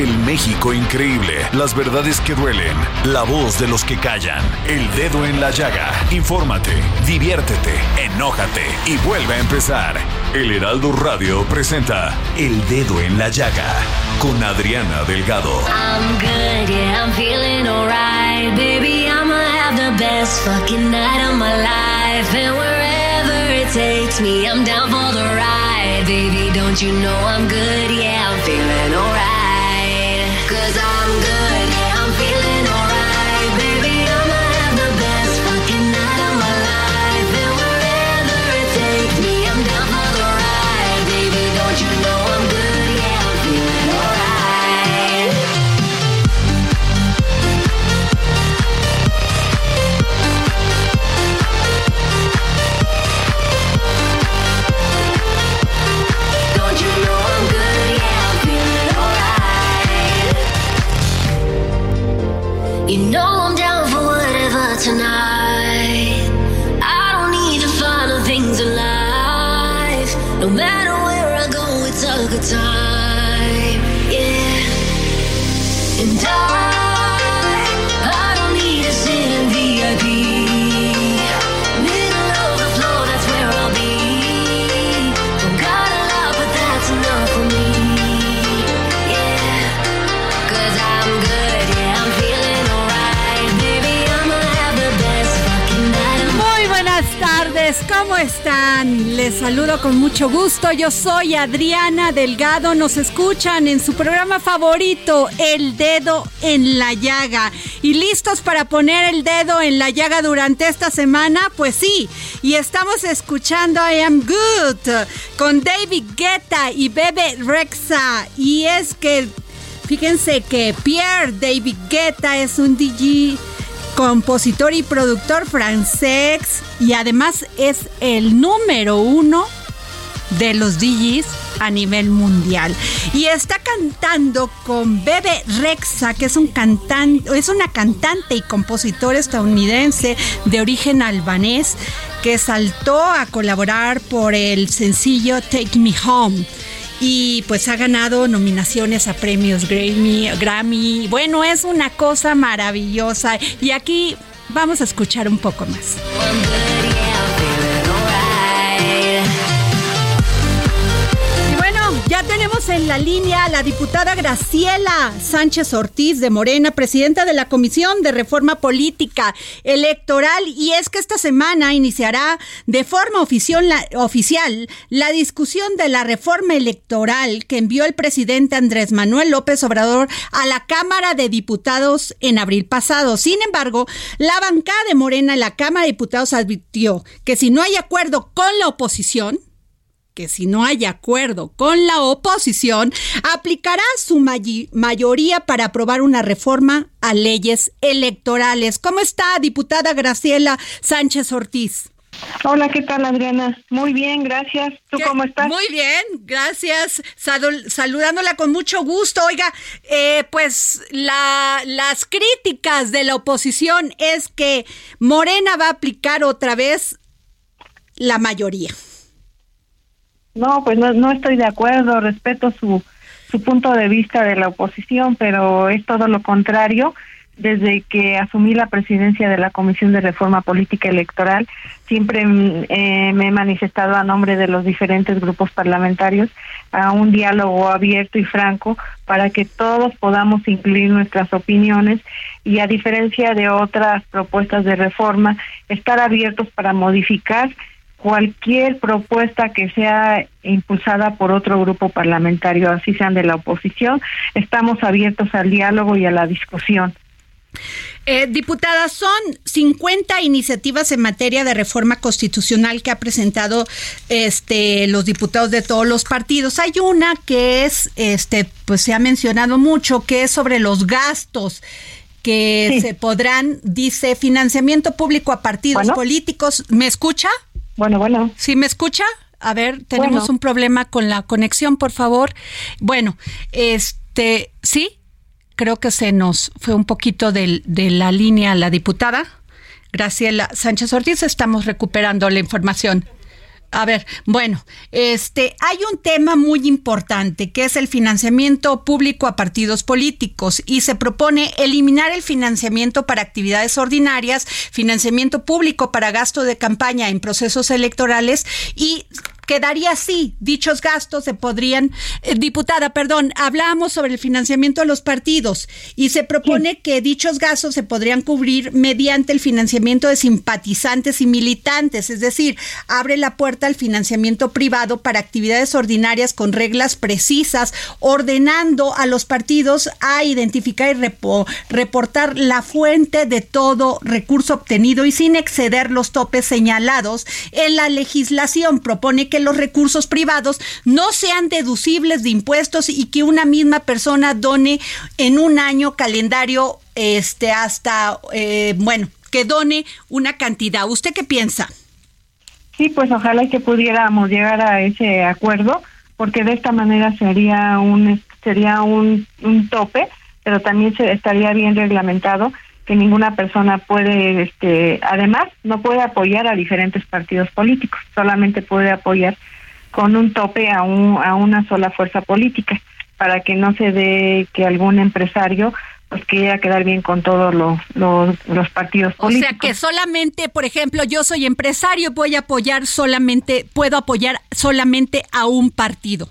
El 0.00 0.16
México 0.20 0.72
increíble, 0.72 1.46
las 1.52 1.74
verdades 1.74 2.22
que 2.22 2.34
duelen, 2.34 2.74
la 3.04 3.22
voz 3.22 3.58
de 3.58 3.68
los 3.68 3.84
que 3.84 3.98
callan, 3.98 4.42
el 4.66 4.90
dedo 4.96 5.26
en 5.26 5.42
la 5.42 5.50
llaga. 5.50 5.92
Infórmate, 6.10 6.72
diviértete, 7.04 7.74
enójate 7.98 8.64
y 8.86 8.96
vuelve 9.06 9.34
a 9.34 9.40
empezar. 9.40 10.00
El 10.32 10.52
Heraldo 10.52 10.92
Radio 10.92 11.44
presenta 11.44 12.16
El 12.38 12.66
Dedo 12.70 12.98
en 12.98 13.18
la 13.18 13.28
Llaga 13.28 13.74
con 14.18 14.42
Adriana 14.42 15.04
Delgado. 15.04 15.52
I'm 15.68 16.14
good, 16.18 16.70
yeah, 16.70 17.04
I'm 17.04 17.12
feeling 17.12 17.68
alright. 17.68 18.56
Baby, 18.56 19.06
I'ma 19.06 19.34
have 19.36 19.76
the 19.76 20.02
best 20.02 20.40
fucking 20.46 20.90
night 20.90 21.28
of 21.28 21.36
my 21.36 21.54
life. 21.60 22.34
And 22.34 22.56
wherever 22.56 23.52
it 23.52 23.68
takes 23.74 24.18
me, 24.18 24.48
I'm 24.48 24.64
down 24.64 24.88
for 24.88 25.12
the 25.12 25.26
ride. 25.36 26.04
Baby, 26.06 26.50
don't 26.54 26.80
you 26.80 26.90
know 26.90 27.18
I'm 27.26 27.46
good, 27.48 27.90
yeah, 27.90 28.30
I'm 28.30 28.40
feeling 28.46 28.94
alright. 28.94 29.19
Cause 30.50 30.76
I'm 30.82 31.20
good, 31.20 31.59
time. 72.40 72.79
¿Cómo 97.90 98.16
están? 98.16 99.16
Les 99.16 99.34
saludo 99.34 99.80
con 99.80 99.96
mucho 99.96 100.28
gusto. 100.28 100.70
Yo 100.72 100.90
soy 100.90 101.34
Adriana 101.34 102.12
Delgado. 102.12 102.74
Nos 102.74 102.96
escuchan 102.96 103.66
en 103.66 103.80
su 103.80 103.94
programa 103.94 104.38
favorito, 104.38 105.28
El 105.38 105.76
Dedo 105.76 106.24
en 106.42 106.78
la 106.78 106.94
Llaga. 106.94 107.50
¿Y 107.82 107.94
listos 107.94 108.40
para 108.40 108.66
poner 108.66 109.12
el 109.14 109.24
dedo 109.24 109.60
en 109.60 109.78
la 109.78 109.90
llaga 109.90 110.22
durante 110.22 110.68
esta 110.68 110.90
semana? 110.90 111.40
Pues 111.56 111.74
sí. 111.74 112.08
Y 112.42 112.54
estamos 112.54 113.04
escuchando 113.04 113.80
I 113.80 114.00
Am 114.00 114.20
Good 114.20 115.06
con 115.36 115.62
David 115.62 116.04
Guetta 116.16 116.70
y 116.72 116.88
Bebe 116.88 117.36
Rexa. 117.38 118.28
Y 118.36 118.64
es 118.64 118.94
que 118.94 119.28
Fíjense 119.90 120.40
que 120.42 120.72
Pierre 120.84 121.32
David 121.32 121.74
Guetta 121.90 122.38
es 122.38 122.60
un 122.60 122.76
DJ, 122.76 123.36
compositor 124.00 124.72
y 124.72 124.82
productor 124.82 125.46
francés 125.46 126.62
y 126.80 126.94
además 126.94 127.44
es 127.58 127.80
el 128.00 128.40
número 128.40 128.96
uno 128.96 129.44
de 130.38 130.54
los 130.54 130.78
DJs 130.78 131.26
a 131.58 131.70
nivel 131.70 132.08
mundial. 132.08 132.74
Y 133.12 133.26
está 133.26 133.56
cantando 133.58 134.50
con 134.64 135.04
Bebe 135.04 135.44
Rexa, 135.60 136.14
que 136.14 136.24
es 136.24 136.36
un 136.38 136.46
cantante, 136.46 137.38
es 137.38 137.50
una 137.50 137.70
cantante 137.70 138.36
y 138.36 138.40
compositor 138.40 139.16
estadounidense 139.16 140.16
de 140.46 140.60
origen 140.62 141.02
albanés 141.02 141.76
que 142.22 142.38
saltó 142.38 143.04
a 143.04 143.26
colaborar 143.26 144.00
por 144.00 144.34
el 144.34 144.70
sencillo 144.70 145.42
Take 145.42 145.78
Me 145.78 145.94
Home 146.06 146.46
y 147.00 147.42
pues 147.48 147.66
ha 147.68 147.76
ganado 147.76 148.28
nominaciones 148.28 149.08
a 149.08 149.14
premios 149.14 149.68
Grammy, 149.68 150.28
Grammy. 150.38 151.08
Bueno, 151.08 151.42
es 151.42 151.64
una 151.64 151.90
cosa 151.90 152.34
maravillosa 152.34 153.38
y 153.60 153.70
aquí 153.70 154.16
vamos 154.50 154.80
a 154.80 154.84
escuchar 154.84 155.28
un 155.28 155.38
poco 155.38 155.66
más. 155.66 155.96
Ya 162.10 162.24
tenemos 162.24 162.68
en 162.68 162.88
la 162.88 162.98
línea 162.98 163.44
a 163.44 163.48
la 163.48 163.62
diputada 163.62 164.16
Graciela 164.16 165.14
Sánchez 165.22 165.72
Ortiz 165.74 166.18
de 166.18 166.28
Morena, 166.28 166.72
presidenta 166.72 167.24
de 167.24 167.32
la 167.32 167.48
Comisión 167.48 168.02
de 168.02 168.10
Reforma 168.10 168.56
Política 168.56 169.32
Electoral. 169.62 170.42
Y 170.48 170.72
es 170.72 170.88
que 170.88 170.98
esta 170.98 171.18
semana 171.18 171.72
iniciará 171.72 172.40
de 172.66 172.82
forma 172.82 173.22
oficial 173.22 173.68
la, 174.88 175.12
discusión 175.12 175.76
de 175.76 175.88
la 175.88 176.02
reforma 176.02 176.54
electoral 176.54 177.46
que 177.46 177.58
envió 177.58 177.84
el 177.84 177.94
presidente 177.94 178.56
Andrés 178.56 178.90
Manuel 178.90 179.30
López 179.30 179.62
Obrador 179.62 180.08
a 180.32 180.46
la 180.46 180.66
Cámara 180.66 181.14
de 181.14 181.28
Diputados 181.28 182.16
en 182.18 182.40
abril 182.40 182.66
pasado. 182.66 183.18
Sin 183.18 183.40
embargo, 183.40 183.86
la 184.18 184.40
bancada 184.40 184.82
de 184.88 184.96
Morena 184.96 185.34
en 185.34 185.40
la 185.40 185.54
Cámara 185.54 185.86
de 185.86 185.92
Diputados 185.92 186.32
advirtió 186.32 187.04
que 187.22 187.36
si 187.36 187.50
no 187.50 187.62
hay 187.62 187.76
acuerdo 187.76 188.32
con 188.34 188.50
la 188.58 188.66
oposición, 188.66 189.38
que 190.20 190.28
si 190.28 190.44
no 190.44 190.64
hay 190.66 190.84
acuerdo 190.84 191.54
con 191.56 191.86
la 191.86 192.02
oposición, 192.02 192.92
aplicará 193.32 193.82
su 193.96 194.18
may- 194.20 194.68
mayoría 194.70 195.40
para 195.40 195.64
aprobar 195.66 196.02
una 196.02 196.20
reforma 196.20 196.90
a 197.00 197.14
leyes 197.14 197.72
electorales. 197.80 198.78
¿Cómo 198.78 199.00
está, 199.00 199.24
diputada 199.40 199.94
Graciela 199.94 200.58
Sánchez 200.82 201.32
Ortiz? 201.32 201.88
Hola, 202.44 202.68
¿qué 202.68 202.82
tal 202.82 203.06
Adriana? 203.06 203.56
Muy 203.70 203.94
bien, 203.94 204.22
gracias. 204.22 204.74
¿Tú 204.90 204.98
¿Qué? 204.98 205.04
cómo 205.04 205.24
estás? 205.24 205.48
Muy 205.48 205.66
bien, 205.70 206.02
gracias. 206.18 207.00
Saludándola 207.16 208.36
con 208.36 208.52
mucho 208.52 208.82
gusto. 208.84 209.22
Oiga, 209.24 209.50
eh, 209.84 210.24
pues 210.30 210.82
la- 210.90 211.62
las 211.64 212.04
críticas 212.04 212.92
de 212.92 213.04
la 213.04 213.14
oposición 213.14 213.94
es 213.96 214.28
que 214.28 214.66
Morena 214.98 215.56
va 215.56 215.68
a 215.68 215.70
aplicar 215.70 216.24
otra 216.24 216.54
vez 216.56 216.98
la 217.96 218.18
mayoría. 218.18 218.68
No, 220.34 220.62
pues 220.64 220.78
no, 220.78 220.92
no 220.92 221.10
estoy 221.10 221.36
de 221.36 221.44
acuerdo, 221.44 222.00
respeto 222.00 222.50
su, 222.52 222.82
su 223.30 223.42
punto 223.42 223.72
de 223.72 223.88
vista 223.88 224.22
de 224.22 224.36
la 224.36 224.48
oposición, 224.48 225.16
pero 225.16 225.68
es 225.68 225.84
todo 225.84 226.08
lo 226.08 226.22
contrario. 226.22 226.94
desde 227.40 227.80
que 227.88 228.18
asumí 228.18 228.54
la 228.54 228.66
presidencia 228.66 229.28
de 229.28 229.38
la 229.38 229.50
Comisión 229.50 229.92
de 229.92 230.02
Reforma 230.02 230.42
Política 230.42 230.90
Electoral, 230.90 231.48
siempre 231.86 232.26
mm, 232.26 232.64
eh, 232.68 233.12
me 233.14 233.28
he 233.28 233.30
manifestado 233.30 233.96
a 233.96 234.04
nombre 234.04 234.36
de 234.36 234.46
los 234.46 234.64
diferentes 234.64 235.18
grupos 235.20 235.50
parlamentarios 235.50 236.28
a 236.70 236.92
un 236.92 237.10
diálogo 237.12 237.68
abierto 237.68 238.18
y 238.18 238.24
franco 238.24 238.76
para 239.06 239.30
que 239.30 239.44
todos 239.44 239.94
podamos 239.96 240.46
incluir 240.46 240.90
nuestras 240.90 241.32
opiniones 241.32 242.00
y 242.44 242.58
a 242.58 242.66
diferencia 242.66 243.34
de 243.34 243.48
otras 243.48 244.04
propuestas 244.10 244.64
de 244.64 244.76
reforma, 244.76 245.36
estar 245.68 245.98
abiertos 245.98 246.48
para 246.54 246.72
modificar 246.72 247.50
cualquier 248.02 248.78
propuesta 248.78 249.52
que 249.52 249.70
sea 249.70 250.26
impulsada 250.42 251.16
por 251.16 251.32
otro 251.32 251.60
grupo 251.60 251.88
parlamentario, 251.90 252.70
así 252.70 252.94
sean 252.94 253.14
de 253.14 253.22
la 253.22 253.36
oposición, 253.36 254.00
estamos 254.34 254.82
abiertos 254.82 255.28
al 255.34 255.50
diálogo 255.50 255.96
y 255.96 256.06
a 256.06 256.10
la 256.10 256.26
discusión. 256.26 256.94
Eh, 258.06 258.26
diputada, 258.28 258.88
son 258.88 259.10
50 259.44 260.22
iniciativas 260.22 260.90
en 260.92 261.00
materia 261.00 261.44
de 261.44 261.52
reforma 261.52 261.96
constitucional 261.96 262.82
que 262.82 262.90
ha 262.90 262.98
presentado 262.98 263.66
este 264.08 264.86
los 264.86 265.04
diputados 265.04 265.50
de 265.50 265.60
todos 265.60 265.86
los 265.86 266.04
partidos. 266.04 266.58
Hay 266.58 266.72
una 266.82 267.14
que 267.26 267.64
es 267.64 267.90
este 267.96 268.48
pues 268.64 268.80
se 268.80 268.94
ha 268.94 268.98
mencionado 268.98 269.58
mucho 269.58 270.04
que 270.04 270.22
es 270.22 270.30
sobre 270.30 270.60
los 270.60 270.86
gastos 270.86 271.62
que 272.22 272.78
se 272.80 272.94
podrán 272.94 273.60
dice 273.62 274.14
financiamiento 274.14 274.92
público 274.96 275.32
a 275.32 275.42
partidos 275.42 275.88
políticos. 275.90 276.64
¿Me 276.68 276.86
escucha? 276.86 277.28
Bueno, 277.80 277.98
bueno. 277.98 278.30
¿Sí 278.36 278.56
me 278.56 278.66
escucha? 278.66 279.04
A 279.38 279.54
ver, 279.54 279.84
tenemos 279.84 280.28
un 280.28 280.38
problema 280.38 280.84
con 280.84 281.08
la 281.08 281.22
conexión, 281.22 281.78
por 281.78 281.90
favor. 281.90 282.34
Bueno, 282.78 283.16
este, 283.52 284.52
¿sí? 284.62 284.98
creo 285.56 285.76
que 285.76 285.90
se 285.90 286.12
nos 286.12 286.52
fue 286.60 286.74
un 286.74 286.84
poquito 286.84 287.32
de, 287.32 287.62
de 287.64 287.90
la 287.90 288.12
línea 288.12 288.54
la 288.54 288.68
diputada 288.68 289.24
Graciela 289.94 290.50
Sánchez 290.52 290.92
Ortiz. 290.92 291.22
Estamos 291.22 291.64
recuperando 291.64 292.28
la 292.28 292.40
información. 292.40 293.06
A 293.72 293.84
ver, 293.84 294.04
bueno, 294.26 294.64
este 294.90 295.54
hay 295.60 295.78
un 295.90 295.98
tema 295.98 296.34
muy 296.34 296.66
importante 296.66 297.52
que 297.52 297.64
es 297.64 297.76
el 297.76 297.86
financiamiento 297.86 298.84
público 298.84 299.28
a 299.28 299.36
partidos 299.36 299.84
políticos 299.84 300.60
y 300.66 300.80
se 300.80 300.96
propone 300.96 301.54
eliminar 301.56 302.10
el 302.10 302.22
financiamiento 302.22 303.06
para 303.06 303.22
actividades 303.22 303.78
ordinarias, 303.78 304.46
financiamiento 304.72 305.44
público 305.44 305.92
para 305.92 306.10
gasto 306.10 306.42
de 306.42 306.58
campaña 306.58 307.10
en 307.10 307.20
procesos 307.20 307.70
electorales 307.70 308.44
y 308.74 309.06
quedaría 309.50 309.90
así. 309.90 310.36
Dichos 310.38 310.80
gastos 310.80 311.24
se 311.24 311.34
podrían, 311.34 311.90
eh, 312.22 312.36
diputada, 312.36 312.90
perdón, 312.90 313.32
hablamos 313.34 313.92
sobre 313.92 314.12
el 314.12 314.18
financiamiento 314.20 314.80
de 314.80 314.86
los 314.86 315.00
partidos 315.00 315.68
y 315.96 316.10
se 316.10 316.22
propone 316.22 316.78
que 316.78 317.00
dichos 317.00 317.40
gastos 317.40 317.74
se 317.74 317.82
podrían 317.82 318.22
cubrir 318.22 318.70
mediante 318.70 319.32
el 319.32 319.40
financiamiento 319.40 320.06
de 320.06 320.14
simpatizantes 320.14 321.20
y 321.20 321.26
militantes, 321.26 322.10
es 322.10 322.20
decir, 322.20 322.56
abre 322.86 323.16
la 323.16 323.36
puerta 323.36 323.66
al 323.66 323.74
financiamiento 323.74 324.52
privado 324.52 324.98
para 325.02 325.18
actividades 325.18 325.74
ordinarias 325.74 326.32
con 326.32 326.52
reglas 326.52 326.94
precisas, 326.94 327.74
ordenando 327.98 328.94
a 328.94 329.06
los 329.06 329.24
partidos 329.24 329.90
a 329.98 330.22
identificar 330.22 330.94
y 330.94 331.12
reportar 331.70 332.38
la 332.38 332.62
fuente 332.62 333.26
de 333.26 333.40
todo 333.40 333.98
recurso 334.02 334.54
obtenido 334.54 335.06
y 335.06 335.10
sin 335.10 335.34
exceder 335.34 335.90
los 335.90 336.12
topes 336.12 336.44
señalados 336.44 337.26
en 337.50 337.74
la 337.74 337.88
legislación. 337.88 338.78
Propone 338.78 339.28
que 339.28 339.39
los 339.44 339.56
recursos 339.56 340.06
privados 340.06 340.60
no 340.84 341.12
sean 341.12 341.48
deducibles 341.48 342.22
de 342.22 342.30
impuestos 342.30 342.88
y 342.88 343.06
que 343.06 343.22
una 343.22 343.44
misma 343.44 343.80
persona 343.80 344.34
done 344.34 344.80
en 345.18 345.38
un 345.38 345.58
año 345.58 345.96
calendario 345.96 346.78
este 346.94 347.50
hasta 347.52 348.20
eh, 348.32 348.74
bueno 348.76 349.08
que 349.30 349.44
done 349.44 349.84
una 350.08 350.36
cantidad. 350.36 350.88
¿Usted 350.88 351.12
qué 351.14 351.24
piensa? 351.24 351.68
Sí, 352.76 352.88
pues 352.88 353.10
ojalá 353.10 353.48
que 353.48 353.60
pudiéramos 353.60 354.28
llegar 354.28 354.60
a 354.60 354.80
ese 354.80 355.22
acuerdo, 355.22 355.82
porque 356.16 356.44
de 356.44 356.54
esta 356.54 356.72
manera 356.72 357.14
sería 357.16 357.78
un 357.78 358.22
sería 358.42 358.82
un, 358.82 359.26
un 359.42 359.68
tope, 359.68 360.08
pero 360.42 360.60
también 360.60 360.96
se 360.96 361.12
estaría 361.12 361.52
bien 361.52 361.76
reglamentado 361.76 362.52
que 362.90 362.96
ninguna 362.96 363.36
persona 363.36 363.78
puede, 363.78 364.42
este, 364.42 364.98
además, 365.02 365.44
no 365.62 365.80
puede 365.80 366.02
apoyar 366.02 366.48
a 366.48 366.56
diferentes 366.56 367.06
partidos 367.06 367.48
políticos, 367.52 368.00
solamente 368.16 368.62
puede 368.62 368.90
apoyar 368.90 369.36
con 369.92 370.16
un 370.16 370.32
tope 370.32 370.68
a, 370.72 370.82
un, 370.82 371.16
a 371.22 371.36
una 371.36 371.64
sola 371.68 371.92
fuerza 371.92 372.20
política, 372.20 372.82
para 373.16 373.42
que 373.42 373.54
no 373.54 373.74
se 373.74 373.92
dé 373.92 374.48
que 374.52 374.66
algún 374.66 374.98
empresario 374.98 375.72
pues 376.08 376.24
quiera 376.24 376.58
quedar 376.58 376.82
bien 376.82 377.00
con 377.00 377.22
todos 377.22 377.54
los, 377.54 377.78
los, 377.94 378.70
partidos 378.70 379.14
políticos. 379.14 379.54
O 379.54 379.60
sea 379.60 379.68
que 379.68 379.74
solamente, 379.76 380.48
por 380.48 380.64
ejemplo, 380.64 381.04
yo 381.04 381.22
soy 381.22 381.46
empresario, 381.46 382.10
voy 382.10 382.34
a 382.34 382.40
apoyar 382.40 382.88
solamente, 382.88 383.66
puedo 383.72 383.98
apoyar 383.98 384.40
solamente 384.50 385.22
a 385.30 385.46
un 385.46 385.70
partido. 385.70 386.28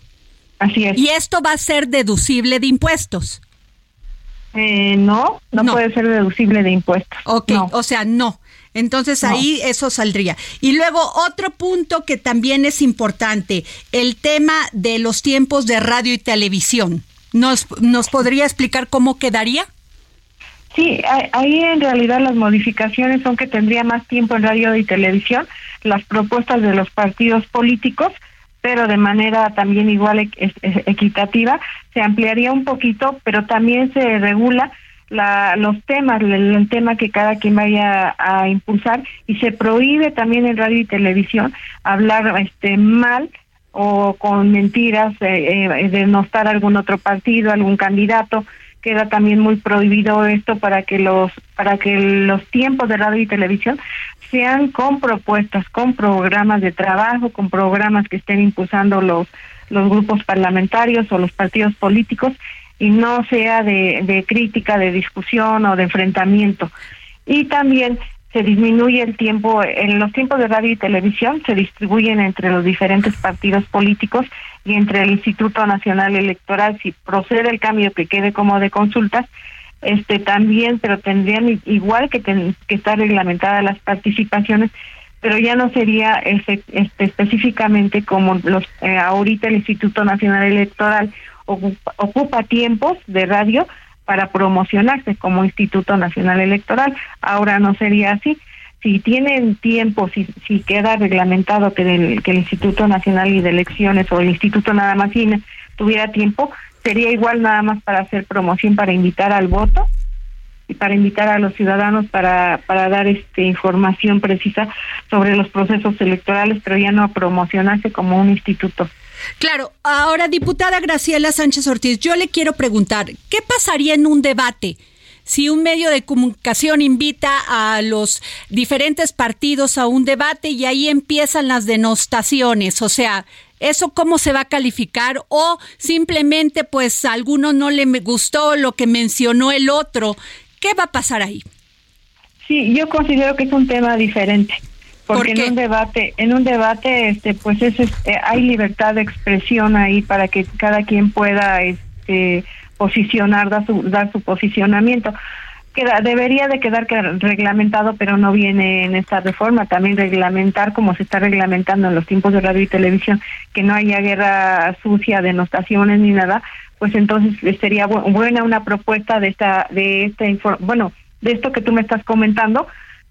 Así 0.60 0.84
es. 0.84 0.98
Y 0.98 1.08
esto 1.08 1.40
va 1.42 1.54
a 1.54 1.58
ser 1.58 1.88
deducible 1.88 2.60
de 2.60 2.68
impuestos. 2.68 3.42
Eh, 4.54 4.96
no, 4.98 5.42
no, 5.51 5.66
puede 5.66 5.94
ser 5.94 6.07
deducible 6.07 6.63
de 6.63 6.72
impuestos. 6.72 7.19
Ok, 7.25 7.51
o 7.72 7.84
sea, 7.84 8.06
no. 8.06 8.40
Entonces 8.74 9.24
ahí 9.24 9.60
eso 9.63 9.90
saldría. 9.90 10.38
Y 10.62 10.74
luego 10.74 11.00
otro 11.28 11.50
punto 11.50 12.06
que 12.06 12.18
también 12.18 12.66
es 12.66 12.81
importante, 12.81 13.66
el 13.92 14.16
tema 14.16 14.54
de 14.74 15.00
los 15.00 15.22
tiempos 15.22 15.66
de 15.66 15.80
radio 15.80 16.13
y 16.13 16.18
televisión. 16.18 17.04
¿Nos, 17.34 17.68
nos 17.81 18.10
podría 18.10 18.44
explicar 18.46 18.88
cómo 18.88 19.19
quedaría? 19.19 19.68
Sí, 20.75 21.01
ahí 21.34 21.60
en 21.60 21.81
realidad 21.81 22.19
las 22.22 22.36
modificaciones 22.36 23.22
son 23.24 23.36
que 23.36 23.48
tendría 23.48 23.84
más 23.84 24.07
tiempo 24.07 24.36
en 24.36 24.44
radio 24.44 24.75
y 24.75 24.84
televisión, 24.84 25.48
las 25.84 26.04
propuestas 26.06 26.62
de 26.62 26.74
los 26.74 26.90
partidos 26.92 27.46
políticos 27.48 28.13
pero 28.62 28.88
de 28.88 28.98
manera 28.98 29.50
también 29.52 29.90
igual 29.90 30.20
equitativa, 30.20 31.60
se 31.94 32.02
ampliaría 32.02 32.52
un 32.52 32.66
poquito, 32.66 33.20
pero 33.24 33.46
también 33.46 33.94
se 33.94 34.20
regula 34.20 34.72
la, 35.10 35.56
los 35.56 35.82
temas, 35.86 36.22
el, 36.22 36.68
tema 36.70 36.96
que 36.96 37.10
cada 37.10 37.38
quien 37.38 37.56
vaya 37.56 38.16
a 38.18 38.48
impulsar 38.48 39.04
y 39.28 39.36
se 39.38 39.52
prohíbe 39.52 40.12
también 40.12 40.46
en 40.46 40.58
radio 40.58 40.80
y 40.80 40.86
televisión 40.86 41.54
hablar 41.84 42.40
este 42.40 42.78
mal 42.78 43.30
o 43.72 44.14
con 44.14 44.52
mentiras, 44.52 45.14
eh, 45.22 45.66
eh, 45.66 45.90
denostar 45.90 46.48
algún 46.48 46.76
otro 46.76 46.98
partido, 46.98 47.52
algún 47.52 47.78
candidato, 47.78 48.46
queda 48.81 49.10
también 49.10 49.40
muy 49.40 49.58
prohibido 49.58 50.26
esto 50.26 50.58
para 50.58 50.84
que 50.84 51.00
los 51.00 51.31
para 51.56 51.78
que 51.78 51.98
los 52.00 52.46
tiempos 52.48 52.90
de 52.90 52.98
radio 52.98 53.22
y 53.22 53.28
televisión 53.28 53.80
sean 54.32 54.72
con 54.72 55.00
propuestas, 55.00 55.68
con 55.70 55.96
programas 55.96 56.62
de 56.62 56.72
trabajo, 56.72 57.30
con 57.30 57.50
programas 57.50 58.08
que 58.08 58.18
estén 58.18 58.39
impulsando 58.39 59.01
los 59.01 59.27
los 59.70 59.89
grupos 59.89 60.24
parlamentarios 60.24 61.12
o 61.12 61.18
los 61.18 61.32
partidos 61.32 61.75
políticos 61.75 62.34
y 62.80 62.89
no 62.89 63.24
sea 63.25 63.62
de, 63.62 64.01
de 64.03 64.24
crítica, 64.24 64.77
de 64.77 64.92
discusión 64.92 65.65
o 65.65 65.75
de 65.75 65.84
enfrentamiento. 65.84 66.72
Y 67.25 67.46
también 67.46 68.00
se 68.33 68.43
disminuye 68.43 69.01
el 69.01 69.17
tiempo, 69.17 69.63
en 69.63 70.00
los 70.00 70.12
tiempos 70.13 70.39
de 70.39 70.48
radio 70.48 70.71
y 70.71 70.75
televisión 70.75 71.41
se 71.45 71.55
distribuyen 71.55 72.19
entre 72.19 72.51
los 72.51 72.63
diferentes 72.63 73.15
partidos 73.15 73.63
políticos 73.65 74.25
y 74.63 74.74
entre 74.75 75.01
el 75.01 75.12
Instituto 75.12 75.65
Nacional 75.65 76.15
Electoral, 76.15 76.79
si 76.83 76.91
procede 76.91 77.50
el 77.50 77.59
cambio 77.59 77.91
que 77.91 78.05
quede 78.05 78.31
como 78.31 78.59
de 78.59 78.69
consultas, 78.69 79.25
este 79.81 80.19
también, 80.19 80.79
pero 80.79 81.00
tendrían 81.00 81.62
igual 81.65 82.09
que, 82.09 82.21
que 82.21 82.75
estar 82.75 83.00
reglamentadas 83.00 83.63
las 83.63 83.79
participaciones, 83.79 84.71
pero 85.21 85.38
ya 85.38 85.55
no 85.55 85.69
sería 85.71 86.15
este, 86.15 86.62
específicamente 86.69 88.03
como 88.03 88.36
los 88.43 88.65
eh, 88.81 88.98
ahorita 88.98 89.48
el 89.48 89.55
Instituto 89.55 90.03
Nacional 90.05 90.43
Electoral 90.43 91.12
ocupa, 91.45 92.43
tiempos 92.43 92.98
de 93.07 93.25
radio 93.25 93.67
para 94.10 94.32
promocionarse 94.32 95.16
como 95.18 95.46
Instituto 95.46 95.96
Nacional 95.96 96.39
Electoral. 96.39 96.96
Ahora 97.22 97.60
no 97.60 97.75
sería 97.75 98.13
así. 98.13 98.39
Si 98.82 98.98
tienen 98.98 99.54
tiempo, 99.54 100.10
si, 100.10 100.25
si 100.48 100.62
queda 100.62 100.96
reglamentado 100.96 101.75
que, 101.75 102.20
que 102.24 102.32
el 102.32 102.38
Instituto 102.38 102.88
Nacional 102.88 103.44
de 103.44 103.48
Elecciones 103.48 104.12
o 104.12 104.20
el 104.20 104.30
Instituto 104.30 104.74
nada 104.74 104.96
más 104.96 105.12
tuviera 105.75 106.12
tiempo, 106.12 106.50
sería 106.84 107.12
igual 107.12 107.44
nada 107.44 107.62
más 107.62 107.84
para 107.84 108.00
hacer 108.00 108.25
promoción, 108.25 108.75
para 108.75 108.94
invitar 108.94 109.32
al 109.32 109.48
voto 109.48 109.86
y 110.68 110.74
para 110.74 110.96
invitar 110.96 111.30
a 111.30 111.38
los 111.38 111.54
ciudadanos 111.54 112.08
para, 112.08 112.62
para 112.66 112.89
dar 112.89 113.06
este 113.06 113.44
información 113.44 114.22
precisa 114.22 114.70
sobre 115.12 115.36
los 115.36 115.50
procesos 115.50 116.01
electorales, 116.01 116.63
pero 116.63 116.80
ya 116.80 116.92
no 116.92 117.10
promocionarse 117.10 117.92
como 117.92 118.20
un 118.20 118.32
instituto. 118.32 118.89
Claro, 119.38 119.72
ahora 119.84 120.28
diputada 120.28 120.80
Graciela 120.80 121.32
Sánchez 121.32 121.68
Ortiz, 121.68 122.00
yo 122.00 122.16
le 122.16 122.28
quiero 122.28 122.54
preguntar, 122.54 123.12
¿qué 123.30 123.40
pasaría 123.42 123.94
en 123.94 124.08
un 124.08 124.22
debate? 124.22 124.78
Si 125.24 125.50
un 125.50 125.62
medio 125.62 125.92
de 125.92 126.04
comunicación 126.04 126.82
invita 126.82 127.40
a 127.48 127.82
los 127.84 128.22
diferentes 128.50 129.14
partidos 129.14 129.78
a 129.78 129.86
un 129.86 130.04
debate 130.04 130.50
y 130.50 130.66
ahí 130.66 130.90
empiezan 130.90 131.48
las 131.48 131.66
denostaciones, 131.66 132.82
o 132.82 132.90
sea, 132.90 133.26
¿Eso 133.60 133.90
cómo 133.90 134.18
se 134.20 134.32
va 134.32 134.42
a 134.42 134.46
calificar? 134.46 135.26
O 135.28 135.60
simplemente 135.78 136.64
pues 136.64 137.04
a 137.04 137.12
alguno 137.12 137.52
no 137.52 137.70
le 137.70 137.84
gustó 138.00 138.56
lo 138.56 138.72
que 138.72 138.88
mencionó 138.88 139.52
el 139.52 139.70
otro. 139.70 140.16
¿Qué 140.62 140.74
va 140.74 140.84
a 140.84 140.92
pasar 140.92 141.22
ahí? 141.22 141.44
Sí, 142.48 142.74
yo 142.74 142.88
considero 142.88 143.36
que 143.36 143.44
es 143.44 143.52
un 143.52 143.68
tema 143.68 143.98
diferente 143.98 144.56
porque 145.13 145.32
en 145.32 145.42
un 145.42 145.56
debate 145.56 146.13
en 146.18 146.34
un 146.34 146.44
debate 146.44 147.10
este 147.10 147.34
pues 147.34 147.60
es, 147.63 147.80
este, 147.80 148.20
hay 148.24 148.42
libertad 148.42 148.94
de 148.94 149.01
expresión 149.01 149.75
ahí 149.75 150.04
para 150.04 150.28
que 150.28 150.46
cada 150.58 150.84
quien 150.84 151.10
pueda 151.12 151.63
este 151.63 152.44
posicionar 152.78 153.50
dar 153.50 153.66
su 153.66 153.82
dar 153.89 154.12
su 154.12 154.22
posicionamiento. 154.22 155.13
Queda 155.74 156.01
debería 156.01 156.48
de 156.48 156.60
quedar 156.60 156.86
reglamentado 156.88 157.96
pero 157.96 158.18
no 158.18 158.32
viene 158.32 158.86
en 158.86 158.96
esta 158.96 159.20
reforma. 159.20 159.66
También 159.66 159.98
reglamentar 159.98 160.74
como 160.74 160.94
se 160.94 161.01
está 161.01 161.18
reglamentando 161.18 161.88
en 161.88 161.96
los 161.96 162.06
tiempos 162.06 162.32
de 162.34 162.42
radio 162.42 162.62
y 162.62 162.68
televisión 162.68 163.20
que 163.51 163.63
no 163.63 163.74
haya 163.74 164.01
guerra 164.01 164.75
sucia 164.84 165.24
denostaciones 165.24 166.00
ni 166.00 166.12
nada 166.12 166.44
pues 166.78 166.94
entonces 166.94 167.60
sería 167.60 167.88
buena 167.88 168.44
una 168.44 168.63
propuesta 168.63 169.20
de 169.20 169.30
esta 169.30 169.68
de 169.72 170.06
este 170.06 170.39
bueno 170.60 170.92
de 171.22 171.32
esto 171.32 171.51
que 171.51 171.62
tú 171.62 171.74
me 171.74 171.82
estás 171.82 172.04
comentando 172.04 172.68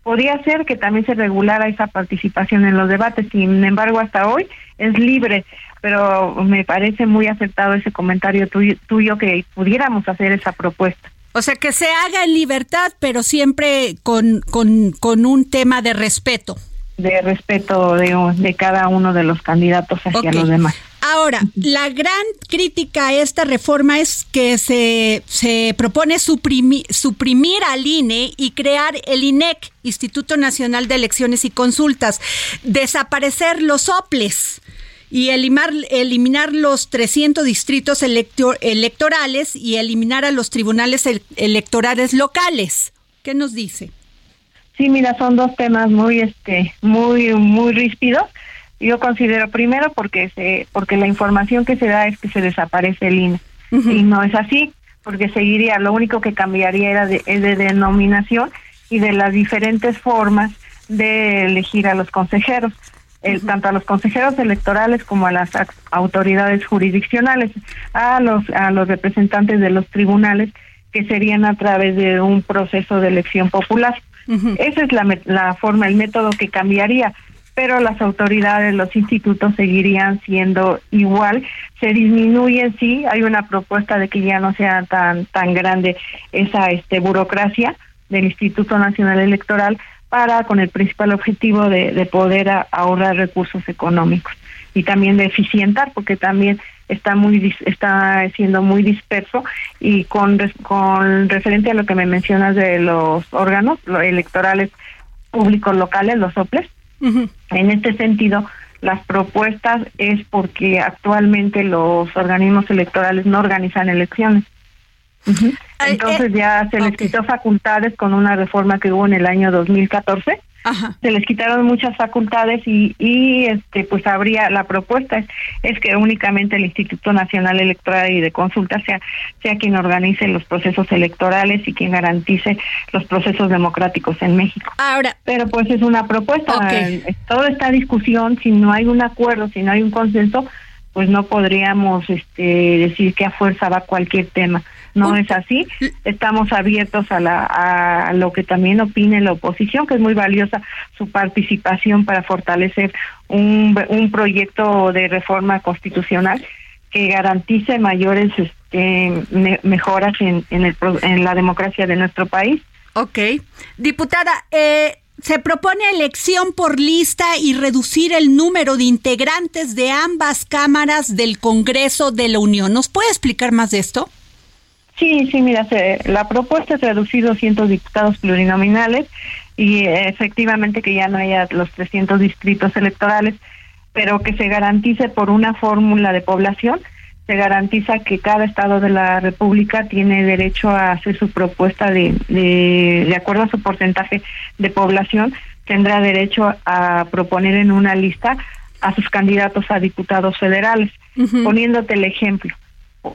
podría 0.09 0.43
ser 0.43 0.65
que 0.65 0.75
también 0.75 1.05
se 1.05 1.13
regulara 1.13 1.69
esa 1.69 1.87
participación 1.87 2.65
en 2.65 2.79
los 2.79 2.89
debates. 2.89 3.27
Sin 3.31 3.63
embargo, 3.63 4.01
hasta 4.01 4.27
hoy 4.27 4.49
es 4.79 4.99
libre, 4.99 5.45
pero 5.83 6.35
me 6.45 6.65
parece 6.65 7.05
muy 7.05 7.27
acertado 7.27 7.75
ese 7.75 7.93
comentario 7.93 8.49
tuyo, 8.49 8.75
tuyo 8.87 9.19
que 9.19 9.45
pudiéramos 9.53 10.09
hacer 10.09 10.33
esa 10.33 10.53
propuesta. 10.53 11.13
O 11.35 11.43
sea, 11.43 11.57
que 11.57 11.73
se 11.73 11.85
haga 11.85 12.25
en 12.25 12.33
libertad, 12.33 12.91
pero 13.01 13.23
siempre 13.23 13.97
con, 14.03 14.41
con, 14.51 14.93
con 14.93 15.27
un 15.27 15.51
tema 15.51 15.83
de 15.83 15.93
respeto. 15.93 16.57
De 16.97 17.21
respeto 17.21 17.95
de, 17.97 18.17
de 18.37 18.55
cada 18.55 18.89
uno 18.89 19.13
de 19.13 19.25
los 19.25 19.43
candidatos 19.43 20.01
hacia 20.07 20.33
los 20.33 20.49
demás. 20.49 20.75
Ahora, 21.13 21.41
la 21.55 21.89
gran 21.89 22.13
crítica 22.49 23.09
a 23.09 23.15
esta 23.15 23.45
reforma 23.45 23.99
es 23.99 24.27
que 24.31 24.59
se, 24.59 25.23
se 25.27 25.75
propone 25.79 26.19
suprimir, 26.19 26.85
suprimir 26.91 27.63
al 27.69 27.87
INE 27.87 28.33
y 28.37 28.51
crear 28.51 28.95
el 29.07 29.25
INEC, 29.25 29.73
Instituto 29.83 30.37
Nacional 30.37 30.87
de 30.87 30.97
Elecciones 30.97 31.47
y 31.47 31.51
Consultas, 31.51 32.21
desaparecer 32.63 33.63
los 33.63 33.89
OPLES 33.89 34.61
y 35.11 35.31
eliminar, 35.31 35.73
eliminar 35.91 36.53
los 36.53 36.91
300 36.91 37.43
distritos 37.45 38.03
electorales 38.03 39.57
y 39.57 39.77
eliminar 39.77 40.27
a 40.27 40.31
los 40.31 40.51
tribunales 40.51 41.09
electorales 41.37 42.13
locales. 42.13 42.93
¿Qué 43.23 43.33
nos 43.33 43.55
dice? 43.55 43.91
Sí, 44.77 44.89
mira, 44.91 45.17
son 45.17 45.37
dos 45.37 45.57
temas 45.57 45.91
muy, 45.91 46.21
este, 46.21 46.75
muy, 46.83 47.33
muy 47.35 47.73
ríspidos 47.73 48.25
yo 48.81 48.99
considero 48.99 49.49
primero 49.49 49.93
porque 49.93 50.31
se 50.31 50.67
porque 50.73 50.97
la 50.97 51.07
información 51.07 51.65
que 51.65 51.77
se 51.77 51.87
da 51.87 52.07
es 52.07 52.19
que 52.19 52.29
se 52.29 52.41
desaparece 52.41 53.09
el 53.09 53.19
INE 53.19 53.41
y 53.71 54.03
no 54.03 54.23
es 54.23 54.35
así 54.35 54.73
porque 55.03 55.29
seguiría 55.31 55.79
lo 55.79 55.93
único 55.93 56.21
que 56.21 56.35
cambiaría 56.35 56.91
era 56.91 57.07
de, 57.07 57.21
de 57.25 57.57
denominación 57.57 58.51
y 58.91 58.99
de 58.99 59.13
las 59.13 59.33
diferentes 59.33 59.99
formas 59.99 60.53
de 60.89 61.47
elegir 61.47 61.87
a 61.89 61.95
los 61.95 62.11
consejeros 62.11 62.73
el, 63.23 63.45
tanto 63.45 63.69
a 63.69 63.73
los 63.73 63.85
consejeros 63.85 64.39
electorales 64.39 65.03
como 65.05 65.27
a 65.27 65.33
las 65.33 65.51
autoridades 65.91 66.65
jurisdiccionales 66.65 67.51
a 67.93 68.21
los 68.21 68.49
a 68.51 68.71
los 68.71 68.87
representantes 68.87 69.61
de 69.61 69.71
los 69.71 69.87
tribunales 69.89 70.51
que 70.93 71.05
serían 71.05 71.45
a 71.45 71.55
través 71.57 71.97
de 71.97 72.21
un 72.21 72.43
proceso 72.43 73.01
de 73.01 73.09
elección 73.09 73.51
popular. 73.51 74.01
Esa 74.59 74.85
es 74.85 74.93
la, 74.93 75.19
la 75.25 75.55
forma 75.55 75.87
el 75.87 75.97
método 75.97 76.31
que 76.31 76.49
cambiaría 76.49 77.15
pero 77.59 77.81
las 77.81 78.01
autoridades, 78.01 78.73
los 78.73 78.95
institutos 78.95 79.53
seguirían 79.57 80.21
siendo 80.21 80.79
igual. 80.93 81.43
Se 81.81 81.93
disminuye, 81.93 82.73
sí, 82.79 83.05
hay 83.11 83.25
una 83.25 83.49
propuesta 83.49 83.99
de 83.99 84.07
que 84.07 84.21
ya 84.21 84.39
no 84.39 84.53
sea 84.53 84.85
tan 84.85 85.25
tan 85.27 85.55
grande 85.55 85.97
esa 86.31 86.71
este 86.71 87.01
burocracia 87.01 87.75
del 88.11 88.27
Instituto 88.27 88.79
Nacional 88.79 89.19
Electoral 89.19 89.77
para 90.09 90.45
con 90.45 90.61
el 90.61 90.69
principal 90.69 91.13
objetivo 91.13 91.69
de, 91.69 91.91
de 91.91 92.07
poder 92.07 92.49
ahorrar 92.71 93.17
recursos 93.17 93.69
económicos 93.69 94.33
y 94.73 94.85
también 94.85 95.17
de 95.17 95.25
eficientar 95.25 95.91
porque 95.95 96.17
también 96.17 96.61
está 96.87 97.17
muy 97.17 97.57
está 97.67 98.31
siendo 98.37 98.63
muy 98.63 98.85
disperso 98.85 99.43
y 99.81 100.05
con 100.05 100.39
con 100.63 101.29
referente 101.29 101.73
a 101.73 101.75
lo 101.75 101.87
que 101.87 101.97
me 101.97 102.07
mencionas 102.07 102.55
de 102.55 102.79
los 102.79 103.25
órganos 103.33 103.81
electorales 103.89 104.71
públicos 105.33 105.75
locales 105.75 106.19
los 106.19 106.39
En 107.01 107.71
este 107.71 107.97
sentido, 107.97 108.47
las 108.81 109.05
propuestas 109.07 109.87
es 109.99 110.25
porque 110.29 110.81
actualmente 110.81 111.65
los 111.65 112.15
organismos 112.17 112.69
electorales 112.71 113.27
no 113.27 113.39
organizan 113.39 113.89
elecciones. 113.89 114.45
Entonces 115.87 116.33
eh, 116.33 116.33
ya 116.35 116.69
se 116.71 116.81
les 116.81 116.97
quitó 116.97 117.23
facultades 117.25 117.95
con 117.97 118.15
una 118.15 118.37
reforma 118.37 118.79
que 118.79 118.93
hubo 118.93 119.07
en 119.07 119.15
el 119.15 119.27
año 119.27 119.51
2014 119.51 120.41
se 121.01 121.11
les 121.11 121.25
quitaron 121.25 121.65
muchas 121.65 121.97
facultades 121.97 122.63
y, 122.67 122.95
y 122.99 123.47
este 123.47 123.85
pues 123.85 124.07
habría 124.07 124.51
la 124.51 124.65
propuesta 124.65 125.25
es, 125.63 125.81
que 125.81 125.97
únicamente 125.97 126.57
el 126.57 126.65
Instituto 126.65 127.13
Nacional 127.13 127.61
Electoral 127.61 128.11
y 128.11 128.21
de 128.21 128.33
Consulta 128.33 128.81
sea 128.81 129.01
sea 129.43 129.57
quien 129.57 129.77
organice 129.77 130.27
los 130.29 130.45
procesos 130.45 130.91
electorales 130.91 131.67
y 131.67 131.75
quien 131.75 131.93
garantice 131.93 132.59
los 132.93 133.05
procesos 133.05 133.49
democráticos 133.49 134.17
en 134.21 134.37
México. 134.37 134.73
Ahora, 134.79 135.17
pero 135.25 135.47
pues 135.49 135.71
es 135.71 135.83
una 135.83 136.07
propuesta, 136.07 136.53
toda 137.27 137.49
esta 137.49 137.71
discusión 137.71 138.39
si 138.43 138.51
no 138.51 138.73
hay 138.73 138.87
un 138.87 139.03
acuerdo, 139.03 139.49
si 139.49 139.63
no 139.63 139.73
hay 139.73 139.83
un 139.83 139.91
consenso, 139.91 140.47
pues 140.93 141.09
no 141.09 141.25
podríamos 141.25 142.09
este 142.11 142.43
decir 142.43 143.15
que 143.15 143.25
a 143.25 143.31
fuerza 143.31 143.69
va 143.69 143.83
cualquier 143.83 144.27
tema 144.27 144.63
no 144.99 145.17
es 145.17 145.31
así. 145.31 145.67
Estamos 146.05 146.53
abiertos 146.53 147.11
a, 147.11 147.21
la, 147.21 147.45
a 147.45 148.13
lo 148.13 148.33
que 148.33 148.45
también 148.45 148.81
opine 148.81 149.21
la 149.21 149.33
oposición, 149.33 149.87
que 149.87 149.95
es 149.95 150.01
muy 150.01 150.15
valiosa 150.15 150.63
su 150.97 151.11
participación 151.11 152.05
para 152.05 152.23
fortalecer 152.23 152.93
un, 153.29 153.79
un 153.89 154.11
proyecto 154.11 154.93
de 154.93 155.09
reforma 155.09 155.61
constitucional 155.61 156.45
que 156.91 157.09
garantice 157.09 157.79
mayores 157.79 158.33
este, 158.39 159.13
mejoras 159.63 160.15
en, 160.21 160.45
en, 160.51 160.65
el, 160.65 160.77
en 161.03 161.25
la 161.25 161.35
democracia 161.35 161.87
de 161.87 161.97
nuestro 161.97 162.27
país. 162.27 162.63
Ok. 162.95 163.19
Diputada, 163.77 164.33
eh, 164.51 164.97
se 165.21 165.39
propone 165.39 165.83
elección 165.95 166.53
por 166.53 166.79
lista 166.79 167.25
y 167.41 167.55
reducir 167.55 168.13
el 168.13 168.37
número 168.37 168.77
de 168.77 168.85
integrantes 168.85 169.75
de 169.75 169.91
ambas 169.91 170.45
cámaras 170.45 171.17
del 171.17 171.39
Congreso 171.39 172.13
de 172.13 172.29
la 172.29 172.39
Unión. 172.39 172.73
¿Nos 172.73 172.89
puede 172.89 173.09
explicar 173.09 173.53
más 173.53 173.71
de 173.71 173.81
esto? 173.81 174.09
Sí, 174.99 175.29
sí, 175.31 175.43
mira, 175.43 175.67
la 176.07 176.27
propuesta 176.27 176.75
es 176.75 176.81
reducir 176.81 177.25
200 177.25 177.69
diputados 177.69 178.19
plurinominales 178.19 179.07
y 179.57 179.85
efectivamente 179.85 180.83
que 180.83 180.95
ya 180.95 181.07
no 181.09 181.19
haya 181.19 181.47
los 181.51 181.71
300 181.71 182.19
distritos 182.19 182.77
electorales, 182.77 183.37
pero 183.93 184.21
que 184.21 184.35
se 184.35 184.49
garantice 184.49 185.09
por 185.09 185.31
una 185.31 185.55
fórmula 185.55 186.13
de 186.13 186.21
población, 186.21 186.81
se 187.27 187.37
garantiza 187.37 188.01
que 188.01 188.19
cada 188.19 188.45
estado 188.45 188.81
de 188.81 188.89
la 188.89 189.21
República 189.21 189.85
tiene 189.85 190.25
derecho 190.25 190.71
a 190.71 190.93
hacer 190.93 191.17
su 191.17 191.31
propuesta 191.31 191.91
de, 191.91 192.15
de, 192.29 193.05
de 193.09 193.17
acuerdo 193.17 193.45
a 193.45 193.49
su 193.49 193.61
porcentaje 193.63 194.23
de 194.59 194.71
población, 194.71 195.33
tendrá 195.65 196.01
derecho 196.01 196.55
a 196.65 197.07
proponer 197.11 197.55
en 197.55 197.71
una 197.71 197.95
lista 197.95 198.37
a 198.81 198.95
sus 198.95 199.09
candidatos 199.11 199.67
a 199.71 199.79
diputados 199.79 200.39
federales, 200.39 200.91
poniéndote 201.45 201.95
el 201.95 202.05
ejemplo 202.05 202.55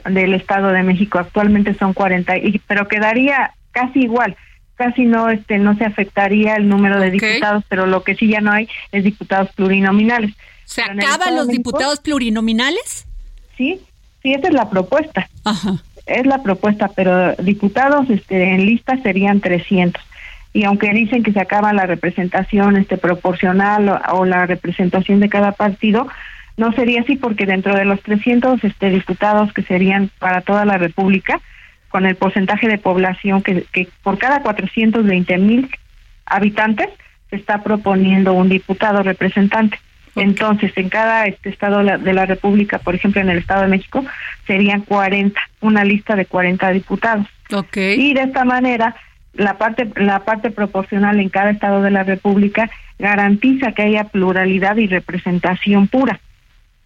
del 0.08 0.34
Estado 0.34 0.68
de 0.68 0.82
México. 0.82 1.18
Actualmente 1.18 1.74
son 1.74 1.92
40, 1.92 2.36
y, 2.38 2.58
pero 2.66 2.88
quedaría 2.88 3.52
casi 3.70 4.00
igual. 4.00 4.36
Casi 4.76 5.04
no 5.04 5.28
este 5.28 5.58
no 5.58 5.76
se 5.76 5.84
afectaría 5.84 6.56
el 6.56 6.68
número 6.68 6.98
de 6.98 7.12
diputados, 7.12 7.62
pero 7.68 7.86
lo 7.86 8.02
que 8.02 8.16
sí 8.16 8.28
ya 8.28 8.40
no 8.40 8.50
hay 8.50 8.68
es 8.90 9.04
diputados 9.04 9.50
plurinominales. 9.54 10.34
¿Se 10.64 10.82
acaban 10.82 11.36
los 11.36 11.46
diputados 11.46 12.00
plurinominales? 12.00 13.06
Sí, 13.56 13.80
sí, 14.22 14.32
esa 14.32 14.48
es 14.48 14.54
la 14.54 14.68
propuesta. 14.70 15.28
Es 16.06 16.26
la 16.26 16.42
propuesta, 16.42 16.88
pero 16.88 17.34
diputados 17.36 18.10
este 18.10 18.54
en 18.54 18.66
lista 18.66 19.00
serían 19.02 19.40
300 19.40 20.02
y 20.54 20.62
aunque 20.62 20.92
dicen 20.92 21.24
que 21.24 21.32
se 21.32 21.40
acaba 21.40 21.72
la 21.72 21.84
representación 21.84 22.76
este 22.76 22.96
proporcional 22.96 24.00
o, 24.12 24.24
la 24.24 24.46
representación 24.46 25.18
de 25.18 25.28
cada 25.28 25.52
partido, 25.52 26.06
no 26.56 26.72
sería 26.72 27.00
así 27.00 27.16
porque 27.16 27.46
dentro 27.46 27.74
de 27.74 27.84
los 27.84 28.00
300 28.02 28.62
este, 28.62 28.90
diputados 28.90 29.52
que 29.52 29.62
serían 29.62 30.10
para 30.18 30.40
toda 30.40 30.64
la 30.64 30.78
República, 30.78 31.40
con 31.88 32.06
el 32.06 32.16
porcentaje 32.16 32.68
de 32.68 32.78
población 32.78 33.42
que, 33.42 33.64
que 33.72 33.88
por 34.02 34.18
cada 34.18 34.42
420 34.42 35.38
mil 35.38 35.70
habitantes 36.26 36.88
se 37.30 37.36
está 37.36 37.62
proponiendo 37.62 38.32
un 38.32 38.48
diputado 38.48 39.02
representante. 39.02 39.78
Entonces, 40.16 40.72
en 40.76 40.88
cada 40.88 41.26
este 41.26 41.48
estado 41.48 41.82
de 41.82 42.12
la, 42.12 42.26
República, 42.26 42.78
por 42.78 42.94
ejemplo, 42.94 43.20
en 43.20 43.30
el 43.30 43.38
Estado 43.38 43.62
de 43.62 43.68
México, 43.68 44.04
serían 44.46 44.82
40, 44.82 45.40
una 45.60 45.84
lista 45.84 46.14
de 46.14 46.26
40 46.26 46.70
diputados. 46.70 47.26
Okay. 47.52 48.00
Y 48.00 48.14
de 48.14 48.22
esta 48.22 48.44
manera, 48.44 48.94
la 49.32 49.58
parte 49.58 49.90
la 49.96 50.20
parte 50.20 50.50
proporcional 50.50 51.18
en 51.18 51.28
cada 51.28 51.50
estado 51.50 51.82
de 51.82 51.90
la 51.90 52.04
República 52.04 52.70
garantiza 52.98 53.72
que 53.72 53.82
haya 53.82 54.04
pluralidad 54.04 54.76
y 54.76 54.86
representación 54.86 55.88
pura. 55.88 56.20